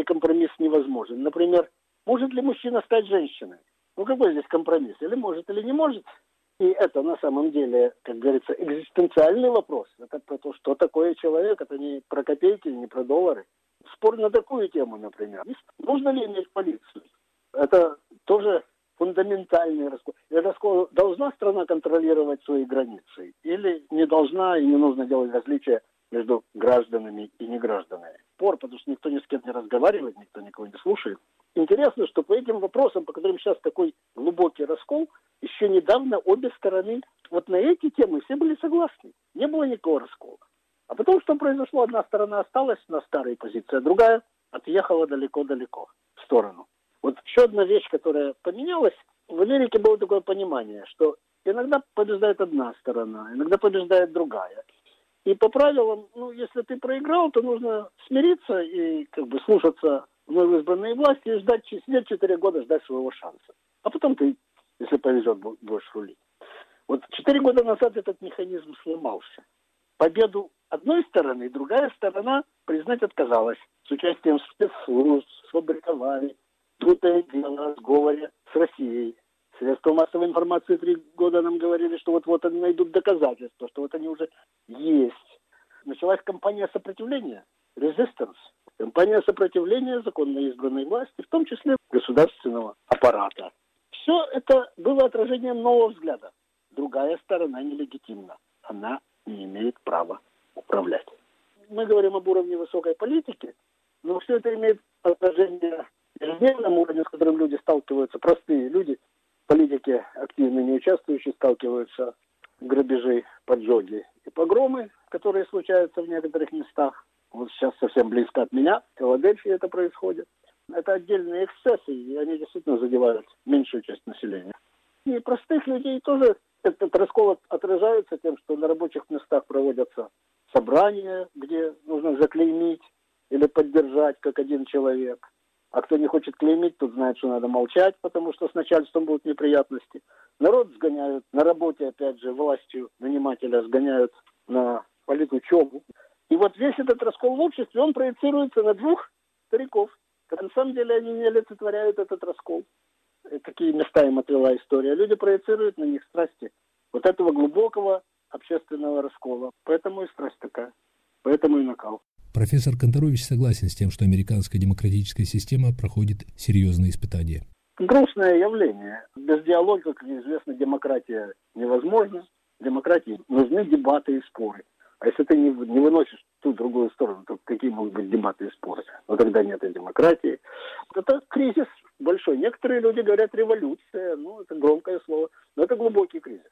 и 0.00 0.04
компромисс 0.04 0.50
невозможен. 0.58 1.22
Например, 1.22 1.68
может 2.06 2.32
ли 2.32 2.40
мужчина 2.42 2.82
стать 2.84 3.06
женщиной? 3.06 3.58
Ну 3.96 4.04
какой 4.04 4.32
здесь 4.32 4.46
компромисс? 4.48 4.96
Или 5.00 5.14
может, 5.14 5.48
или 5.50 5.62
не 5.62 5.72
может? 5.72 6.04
И 6.58 6.64
это 6.64 7.02
на 7.02 7.16
самом 7.18 7.50
деле, 7.50 7.94
как 8.02 8.18
говорится, 8.18 8.52
экзистенциальный 8.52 9.50
вопрос. 9.50 9.88
Это 9.98 10.18
про 10.18 10.38
то, 10.38 10.52
что 10.54 10.74
такое 10.74 11.14
человек. 11.14 11.60
Это 11.60 11.78
не 11.78 12.02
про 12.08 12.22
копейки, 12.22 12.68
не 12.68 12.86
про 12.86 13.04
доллары. 13.04 13.46
Спор 13.94 14.18
на 14.18 14.30
такую 14.30 14.68
тему, 14.68 14.96
например. 14.96 15.42
Нужно 15.78 16.10
ли 16.10 16.26
иметь 16.26 16.52
полицию? 16.52 17.04
Это 17.54 17.96
тоже 18.24 18.62
фундаментальный 18.96 19.88
раскол. 19.88 20.14
раскол. 20.30 20.88
Должна 20.92 21.32
страна 21.32 21.64
контролировать 21.64 22.42
свои 22.44 22.64
границы? 22.64 23.32
Или 23.42 23.86
не 23.90 24.06
должна 24.06 24.58
и 24.58 24.66
не 24.66 24.76
нужно 24.76 25.06
делать 25.06 25.32
различия 25.32 25.80
между 26.10 26.44
гражданами 26.54 27.30
и 27.38 27.46
негражданами. 27.46 28.18
Спор, 28.34 28.56
потому 28.56 28.78
что 28.80 28.90
никто 28.90 29.08
ни 29.10 29.18
с 29.18 29.26
кем 29.26 29.42
не 29.44 29.52
разговаривает, 29.52 30.16
никто 30.18 30.40
никого 30.40 30.66
не 30.66 30.78
слушает. 30.82 31.18
Интересно, 31.54 32.06
что 32.06 32.22
по 32.22 32.32
этим 32.32 32.60
вопросам, 32.60 33.04
по 33.04 33.12
которым 33.12 33.38
сейчас 33.38 33.58
такой 33.60 33.94
глубокий 34.14 34.64
раскол, 34.64 35.08
еще 35.40 35.68
недавно 35.68 36.18
обе 36.18 36.50
стороны 36.56 37.02
вот 37.30 37.48
на 37.48 37.56
эти 37.56 37.90
темы 37.90 38.20
все 38.22 38.36
были 38.36 38.56
согласны. 38.60 39.12
Не 39.34 39.46
было 39.46 39.64
никакого 39.64 40.00
раскола. 40.00 40.38
А 40.88 40.94
потом 40.94 41.20
что 41.20 41.36
произошло? 41.36 41.82
Одна 41.82 42.02
сторона 42.04 42.40
осталась 42.40 42.80
на 42.88 43.00
старой 43.02 43.36
позиции, 43.36 43.76
а 43.76 43.80
другая 43.80 44.22
отъехала 44.50 45.06
далеко-далеко 45.06 45.88
в 46.16 46.20
сторону. 46.22 46.66
Вот 47.02 47.16
еще 47.24 47.44
одна 47.44 47.64
вещь, 47.64 47.88
которая 47.90 48.34
поменялась. 48.42 48.96
В 49.28 49.40
Америке 49.40 49.78
было 49.78 49.96
такое 49.96 50.20
понимание, 50.20 50.84
что 50.86 51.16
иногда 51.44 51.82
побеждает 51.94 52.40
одна 52.40 52.74
сторона, 52.80 53.30
иногда 53.32 53.56
побеждает 53.56 54.12
другая. 54.12 54.64
И 55.24 55.34
по 55.34 55.48
правилам, 55.48 56.06
ну, 56.14 56.30
если 56.30 56.62
ты 56.62 56.76
проиграл, 56.78 57.30
то 57.30 57.42
нужно 57.42 57.90
смириться 58.06 58.60
и 58.60 59.04
как 59.06 59.28
бы 59.28 59.38
слушаться 59.40 60.06
вновь 60.26 60.60
избранные 60.60 60.94
власти 60.94 61.28
и 61.28 61.38
ждать, 61.40 61.66
сидеть 61.66 62.08
4 62.08 62.36
года, 62.38 62.62
ждать 62.62 62.84
своего 62.84 63.10
шанса. 63.10 63.52
А 63.82 63.90
потом 63.90 64.14
ты, 64.14 64.36
если 64.78 64.96
повезет, 64.96 65.38
будешь 65.38 65.90
рулить. 65.94 66.18
Вот 66.88 67.02
4 67.10 67.40
года 67.40 67.64
назад 67.64 67.96
этот 67.96 68.20
механизм 68.22 68.74
сломался. 68.82 69.44
Победу 69.98 70.50
одной 70.70 71.04
стороны, 71.04 71.50
другая 71.50 71.90
сторона 71.96 72.44
признать 72.64 73.02
отказалась. 73.02 73.58
С 73.86 73.90
участием 73.90 74.38
спецслужб, 74.52 75.26
сфабриковали, 75.48 76.36
путая 76.78 77.22
дело 77.24 77.66
о 77.66 77.74
сговоре 77.74 78.30
с 78.52 78.56
Россией. 78.56 79.14
Средства 79.60 79.92
массовой 79.92 80.26
информации 80.26 80.76
три 80.76 80.96
года 81.16 81.42
нам 81.42 81.58
говорили, 81.58 81.98
что 81.98 82.12
вот-вот 82.12 82.46
они 82.46 82.58
найдут 82.60 82.92
доказательства, 82.92 83.68
что 83.68 83.82
вот 83.82 83.94
они 83.94 84.08
уже 84.08 84.30
есть. 84.68 85.14
Началась 85.84 86.18
кампания 86.24 86.66
сопротивления, 86.72 87.44
resistance. 87.78 88.36
Кампания 88.78 89.20
сопротивления 89.26 90.00
законно 90.00 90.38
избранной 90.38 90.86
власти, 90.86 91.20
в 91.20 91.28
том 91.28 91.44
числе 91.44 91.76
государственного 91.90 92.74
аппарата. 92.86 93.50
Все 93.90 94.24
это 94.32 94.72
было 94.78 95.04
отражением 95.04 95.60
нового 95.60 95.88
взгляда. 95.88 96.30
Другая 96.70 97.18
сторона 97.18 97.62
нелегитимна. 97.62 98.38
Она 98.62 99.00
не 99.26 99.44
имеет 99.44 99.78
права 99.84 100.20
управлять. 100.54 101.06
Мы 101.68 101.84
говорим 101.84 102.16
об 102.16 102.26
уровне 102.26 102.56
высокой 102.56 102.94
политики, 102.94 103.54
но 104.02 104.20
все 104.20 104.36
это 104.36 104.54
имеет 104.54 104.80
отражение 105.02 105.86
ежедневном 106.18 106.78
уровне, 106.78 107.02
с 107.02 107.10
которым 107.10 107.36
люди 107.36 107.56
сталкиваются, 107.56 108.18
простые 108.18 108.70
люди– 108.70 108.98
политики, 109.50 110.04
активно 110.14 110.60
не 110.60 110.74
участвующие, 110.74 111.34
сталкиваются 111.34 112.14
грабежи, 112.60 113.24
поджоги 113.46 114.06
и 114.24 114.30
погромы, 114.30 114.90
которые 115.10 115.44
случаются 115.46 116.02
в 116.02 116.08
некоторых 116.08 116.52
местах. 116.52 117.04
Вот 117.32 117.50
сейчас 117.50 117.72
совсем 117.80 118.10
близко 118.10 118.42
от 118.42 118.52
меня, 118.52 118.80
в 118.94 118.98
Филадельфии 118.98 119.50
это 119.50 119.66
происходит. 119.66 120.26
Это 120.72 120.92
отдельные 120.92 121.46
эксцессы, 121.46 121.92
и 121.92 122.16
они 122.16 122.38
действительно 122.38 122.78
задевают 122.78 123.26
меньшую 123.44 123.82
часть 123.82 124.06
населения. 124.06 124.52
И 125.04 125.18
простых 125.18 125.66
людей 125.66 126.00
тоже 126.00 126.36
этот 126.62 126.94
раскол 126.94 127.40
отражается 127.48 128.18
тем, 128.18 128.36
что 128.38 128.56
на 128.56 128.68
рабочих 128.68 129.02
местах 129.10 129.46
проводятся 129.46 130.10
собрания, 130.54 131.28
где 131.34 131.74
нужно 131.86 132.16
заклеймить 132.20 132.82
или 133.30 133.46
поддержать 133.46 134.16
как 134.20 134.38
один 134.38 134.64
человек. 134.66 135.26
А 135.70 135.82
кто 135.82 135.96
не 135.96 136.08
хочет 136.08 136.36
клеймить, 136.36 136.78
тот 136.78 136.92
знает, 136.92 137.16
что 137.18 137.28
надо 137.28 137.46
молчать, 137.46 137.94
потому 138.00 138.32
что 138.32 138.48
с 138.48 138.54
начальством 138.54 139.04
будут 139.04 139.24
неприятности. 139.24 140.02
Народ 140.40 140.72
сгоняют 140.74 141.24
на 141.32 141.44
работе, 141.44 141.88
опять 141.88 142.18
же, 142.20 142.32
властью 142.32 142.90
нанимателя 142.98 143.62
сгоняют 143.62 144.12
на 144.48 144.84
политучебу. 145.06 145.84
И 146.28 146.36
вот 146.36 146.56
весь 146.56 146.78
этот 146.78 147.00
раскол 147.02 147.36
в 147.36 147.40
обществе, 147.40 147.80
он 147.80 147.92
проецируется 147.92 148.62
на 148.62 148.74
двух 148.74 149.10
стариков. 149.46 149.90
На 150.30 150.48
самом 150.54 150.74
деле 150.74 150.96
они 150.96 151.12
не 151.12 151.26
олицетворяют 151.26 151.98
этот 151.98 152.22
раскол. 152.24 152.64
И 153.30 153.38
какие 153.38 153.72
места 153.72 154.06
им 154.06 154.18
отвела 154.18 154.54
история. 154.56 154.94
Люди 154.94 155.14
проецируют 155.14 155.76
на 155.78 155.84
них 155.84 156.02
страсти 156.04 156.50
вот 156.92 157.06
этого 157.06 157.32
глубокого 157.32 158.02
общественного 158.30 159.02
раскола. 159.02 159.50
Поэтому 159.64 160.02
и 160.02 160.08
страсть 160.08 160.38
такая. 160.40 160.72
Поэтому 161.22 161.58
и 161.58 161.64
накал. 161.64 162.00
Профессор 162.32 162.74
Конторович 162.78 163.24
согласен 163.24 163.68
с 163.68 163.74
тем, 163.74 163.90
что 163.90 164.04
американская 164.04 164.60
демократическая 164.60 165.24
система 165.24 165.74
проходит 165.76 166.18
серьезные 166.36 166.90
испытания. 166.90 167.42
Грустное 167.76 168.38
явление. 168.38 169.02
Без 169.16 169.42
диалога, 169.42 169.94
как 169.94 170.04
известно, 170.04 170.54
демократия 170.54 171.32
невозможна. 171.56 172.24
Демократии 172.60 173.18
нужны 173.28 173.64
дебаты 173.64 174.18
и 174.18 174.22
споры. 174.28 174.62
А 175.00 175.06
если 175.08 175.24
ты 175.24 175.36
не, 175.36 175.50
выносишь 175.50 176.22
ту 176.40 176.52
другую 176.52 176.90
сторону, 176.90 177.24
то 177.26 177.38
какие 177.44 177.70
могут 177.70 177.94
быть 177.94 178.10
дебаты 178.10 178.46
и 178.46 178.50
споры? 178.50 178.84
Но 179.08 179.16
тогда 179.16 179.42
нет 179.42 179.64
и 179.64 179.72
демократии. 179.72 180.38
Это 180.94 181.20
кризис 181.28 181.66
большой. 181.98 182.36
Некоторые 182.38 182.80
люди 182.80 183.00
говорят 183.00 183.34
революция. 183.34 184.16
Ну, 184.16 184.42
это 184.42 184.54
громкое 184.54 185.00
слово. 185.06 185.30
Но 185.56 185.64
это 185.64 185.74
глубокий 185.74 186.20
кризис. 186.20 186.44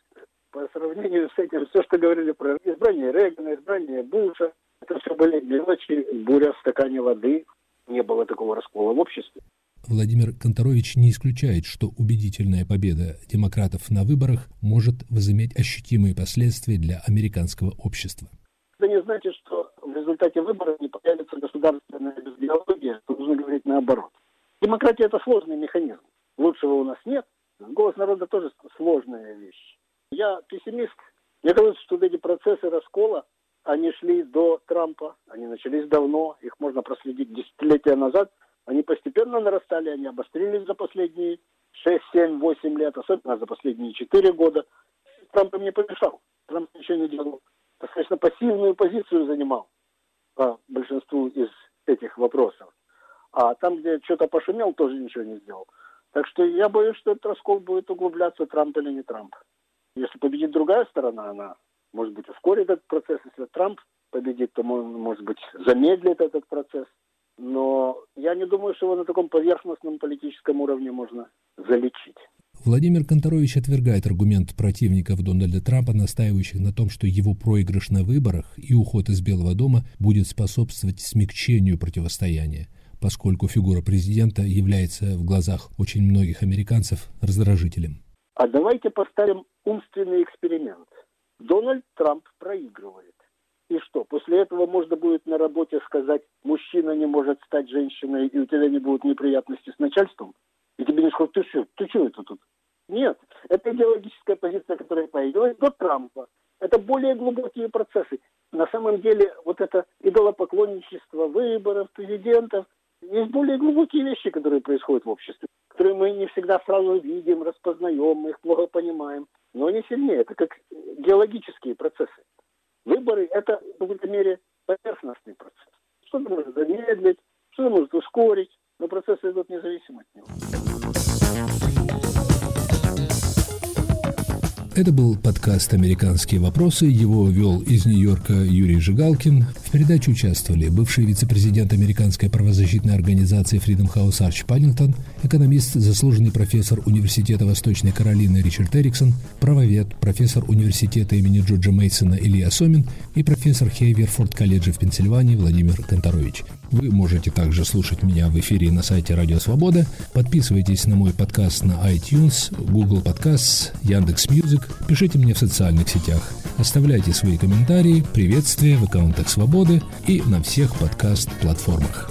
По 0.50 0.66
сравнению 0.72 1.28
с 1.28 1.38
этим, 1.38 1.66
все, 1.66 1.82
что 1.82 1.98
говорили 1.98 2.32
про 2.32 2.56
избрание 2.64 3.12
Рейгана, 3.12 3.54
избрание 3.54 4.02
Буша, 4.02 4.52
это 4.80 4.98
все 5.00 5.14
были 5.14 5.40
мелочи, 5.40 6.06
буря 6.24 6.52
в 6.52 6.58
стакане 6.60 7.00
воды, 7.00 7.44
не 7.86 8.02
было 8.02 8.26
такого 8.26 8.56
раскола 8.56 8.92
в 8.92 8.98
обществе. 8.98 9.42
Владимир 9.86 10.34
Конторович 10.38 10.96
не 10.96 11.10
исключает, 11.10 11.64
что 11.64 11.88
убедительная 11.96 12.66
победа 12.66 13.16
демократов 13.26 13.90
на 13.90 14.04
выборах 14.04 14.48
может 14.60 15.08
возыметь 15.08 15.56
ощутимые 15.56 16.14
последствия 16.14 16.76
для 16.76 17.00
американского 17.06 17.72
общества. 17.82 18.28
Это 18.78 18.88
не 18.88 19.00
значит, 19.02 19.34
что 19.36 19.70
в 19.82 19.94
результате 19.96 20.42
выборов 20.42 20.78
не 20.80 20.88
появится 20.88 21.36
государственная 21.36 22.14
бездиалогия, 22.20 23.00
нужно 23.08 23.36
говорить 23.36 23.64
наоборот. 23.64 24.10
Демократия– 24.60 25.04
это 25.06 25.18
сложный 25.20 25.56
механизм. 25.56 26.00
Лучшего 26.36 26.74
у 26.74 26.84
нас 26.84 26.98
нет. 27.04 27.24
Голос 27.60 27.96
народа 27.96 28.26
тоже 28.26 28.50
сложная 28.76 29.34
вещь. 29.34 29.78
Я 30.10 30.40
пессимист. 30.48 30.94
Мне 31.42 31.54
кажется, 31.54 31.80
что 31.84 31.96
эти 31.96 32.16
процессы 32.16 32.68
раскола, 32.68 33.24
они 33.64 33.92
шли 33.92 34.22
до 34.22 34.60
Трампа, 34.66 35.16
они 35.28 35.46
начались 35.46 35.88
давно, 35.88 36.36
их 36.40 36.58
можно 36.58 36.82
проследить 36.82 37.32
десятилетия 37.32 37.96
назад. 37.96 38.32
Они 38.64 38.82
постепенно 38.82 39.40
нарастали, 39.40 39.90
они 39.90 40.06
обострились 40.06 40.66
за 40.66 40.74
последние 40.74 41.38
6, 41.72 42.04
7, 42.12 42.38
8 42.38 42.78
лет, 42.78 42.96
особенно 42.96 43.36
за 43.36 43.46
последние 43.46 43.92
4 43.94 44.32
года. 44.32 44.64
Трамп 45.32 45.54
им 45.54 45.62
не 45.62 45.72
помешал. 45.72 46.20
Трамп 46.46 46.68
ничего 46.74 46.98
не 46.98 47.08
делал. 47.08 47.40
Достаточно 47.80 48.16
пассивную 48.16 48.74
позицию 48.74 49.26
занимал 49.26 49.68
по 50.34 50.58
большинству 50.68 51.28
из 51.28 51.48
этих 51.86 52.16
вопросов. 52.18 52.72
А 53.32 53.54
там, 53.54 53.76
где 53.76 53.98
что-то 54.00 54.26
пошумел, 54.28 54.72
тоже 54.72 54.96
ничего 54.96 55.24
не 55.24 55.36
сделал. 55.38 55.66
Так 56.12 56.26
что 56.26 56.44
я 56.44 56.68
боюсь, 56.68 56.96
что 56.96 57.12
этот 57.12 57.26
раскол 57.26 57.60
будет 57.60 57.90
углубляться, 57.90 58.46
Трамп 58.46 58.76
или 58.78 58.92
не 58.92 59.02
Трамп. 59.02 59.34
Если 59.96 60.18
победит 60.18 60.52
другая 60.52 60.84
сторона, 60.86 61.30
она, 61.30 61.56
может 61.92 62.14
быть, 62.14 62.28
ускорит 62.28 62.70
этот 62.70 62.86
процесс. 62.86 63.18
Если 63.24 63.48
Трамп 63.52 63.80
победит, 64.10 64.52
то, 64.52 64.62
может 64.62 65.24
быть, 65.24 65.38
замедлит 65.66 66.20
этот 66.20 66.46
процесс. 66.48 66.86
Но 67.38 67.98
я 68.16 68.34
не 68.34 68.46
думаю, 68.46 68.74
что 68.74 68.86
его 68.86 68.96
на 68.96 69.04
таком 69.04 69.28
поверхностном 69.28 69.98
политическом 69.98 70.60
уровне 70.60 70.90
можно 70.90 71.28
залечить. 71.56 72.16
Владимир 72.64 73.04
Конторович 73.04 73.56
отвергает 73.56 74.06
аргумент 74.06 74.56
противников 74.56 75.22
Дональда 75.22 75.64
Трампа, 75.64 75.92
настаивающих 75.92 76.58
на 76.58 76.72
том, 76.72 76.90
что 76.90 77.06
его 77.06 77.34
проигрыш 77.34 77.90
на 77.90 78.02
выборах 78.02 78.46
и 78.56 78.74
уход 78.74 79.08
из 79.08 79.22
Белого 79.22 79.54
дома 79.54 79.82
будет 80.00 80.26
способствовать 80.26 81.00
смягчению 81.00 81.78
противостояния 81.78 82.68
поскольку 83.00 83.48
фигура 83.48 83.80
президента 83.82 84.42
является 84.42 85.16
в 85.16 85.24
глазах 85.24 85.70
очень 85.78 86.02
многих 86.02 86.42
американцев 86.42 87.08
раздражителем. 87.20 88.02
А 88.34 88.46
давайте 88.46 88.90
поставим 88.90 89.44
умственный 89.64 90.22
эксперимент. 90.22 90.88
Трамп 92.08 92.26
проигрывает. 92.38 93.14
И 93.68 93.78
что, 93.80 94.02
после 94.04 94.38
этого 94.38 94.66
можно 94.66 94.96
будет 94.96 95.26
на 95.26 95.36
работе 95.36 95.78
сказать, 95.84 96.22
мужчина 96.42 96.92
не 96.92 97.04
может 97.04 97.38
стать 97.42 97.68
женщиной, 97.68 98.28
и 98.28 98.38
у 98.38 98.46
тебя 98.46 98.66
не 98.66 98.78
будут 98.78 99.04
неприятности 99.04 99.70
с 99.70 99.78
начальством? 99.78 100.34
И 100.78 100.86
тебе 100.86 101.02
не 101.02 101.10
скажут, 101.10 101.32
ты 101.34 101.42
что, 101.44 101.66
ты 101.76 101.86
что 101.88 102.06
это 102.06 102.22
тут? 102.22 102.40
Нет, 102.88 103.18
это 103.50 103.74
идеологическая 103.74 104.36
позиция, 104.36 104.78
которая 104.78 105.06
появилась 105.06 105.54
до 105.58 105.70
Трампа. 105.70 106.28
Это 106.60 106.78
более 106.78 107.14
глубокие 107.14 107.68
процессы. 107.68 108.20
На 108.52 108.66
самом 108.68 109.02
деле, 109.02 109.34
вот 109.44 109.60
это 109.60 109.84
идолопоклонничество 110.00 111.26
выборов, 111.26 111.90
президентов, 111.92 112.64
есть 113.02 113.30
более 113.30 113.58
глубокие 113.58 114.02
вещи, 114.02 114.30
которые 114.30 114.62
происходят 114.62 115.04
в 115.04 115.10
обществе, 115.10 115.46
которые 115.68 115.94
мы 115.94 116.12
не 116.12 116.26
всегда 116.28 116.58
сразу 116.64 117.00
видим, 117.00 117.42
распознаем, 117.42 118.16
мы 118.16 118.30
их 118.30 118.40
плохо 118.40 118.66
понимаем. 118.66 119.26
Но 119.54 119.66
они 119.66 119.82
сильнее. 119.88 120.20
Это 120.20 120.34
как 120.34 120.50
геологические 120.70 121.74
процессы. 121.74 122.22
Выборы– 122.84 123.26
это 123.30 123.60
в 123.74 123.78
какой-то 123.78 124.08
мере 124.08 124.40
поверхностный 124.66 125.34
процесс. 125.34 125.72
Что-то 126.06 126.30
может 126.30 126.54
замедлить, 126.54 127.18
что-то 127.50 127.70
может 127.70 127.94
ускорить, 127.94 128.56
но 128.78 128.88
процессы 128.88 129.30
идут 129.30 129.48
независимо 129.48 130.00
от 130.00 130.06
него. 130.14 130.57
Это 134.78 134.92
был 134.92 135.16
подкаст 135.16 135.74
«Американские 135.74 136.40
вопросы». 136.40 136.86
Его 136.86 137.28
вел 137.28 137.58
из 137.62 137.84
Нью-Йорка 137.84 138.32
Юрий 138.32 138.78
Жигалкин. 138.78 139.44
В 139.66 139.72
передаче 139.72 140.12
участвовали 140.12 140.68
бывший 140.68 141.04
вице-президент 141.04 141.72
американской 141.72 142.30
правозащитной 142.30 142.94
организации 142.94 143.58
Freedom 143.58 143.92
House 143.92 144.24
Арч 144.24 144.44
Паннингтон, 144.44 144.94
экономист, 145.24 145.74
заслуженный 145.74 146.30
профессор 146.30 146.80
Университета 146.86 147.44
Восточной 147.44 147.90
Каролины 147.90 148.38
Ричард 148.38 148.76
Эриксон, 148.76 149.14
правовед, 149.40 149.96
профессор 149.96 150.44
университета 150.46 151.16
имени 151.16 151.40
Джорджа 151.40 151.72
Мейсона 151.72 152.14
Илья 152.14 152.48
Сомин 152.52 152.86
и 153.16 153.24
профессор 153.24 153.70
Хейверфорд 153.70 154.32
колледжа 154.32 154.72
в 154.72 154.78
Пенсильвании 154.78 155.34
Владимир 155.34 155.74
Конторович. 155.82 156.44
Вы 156.70 156.90
можете 156.90 157.30
также 157.30 157.64
слушать 157.64 158.02
меня 158.02 158.28
в 158.28 158.38
эфире 158.38 158.70
на 158.70 158.82
сайте 158.82 159.14
Радио 159.14 159.38
Свобода. 159.38 159.86
Подписывайтесь 160.12 160.86
на 160.86 160.96
мой 160.96 161.12
подкаст 161.12 161.64
на 161.64 161.72
iTunes, 161.90 162.54
Google 162.70 163.00
Podcasts, 163.00 163.70
Яндекс.Music. 163.82 164.68
Пишите 164.86 165.18
мне 165.18 165.32
в 165.32 165.38
социальных 165.38 165.88
сетях. 165.88 166.30
Оставляйте 166.58 167.12
свои 167.12 167.38
комментарии, 167.38 168.04
приветствия 168.12 168.76
в 168.76 168.84
аккаунтах 168.84 169.28
Свободы 169.30 169.82
и 170.06 170.22
на 170.26 170.42
всех 170.42 170.74
подкаст-платформах. 170.78 172.10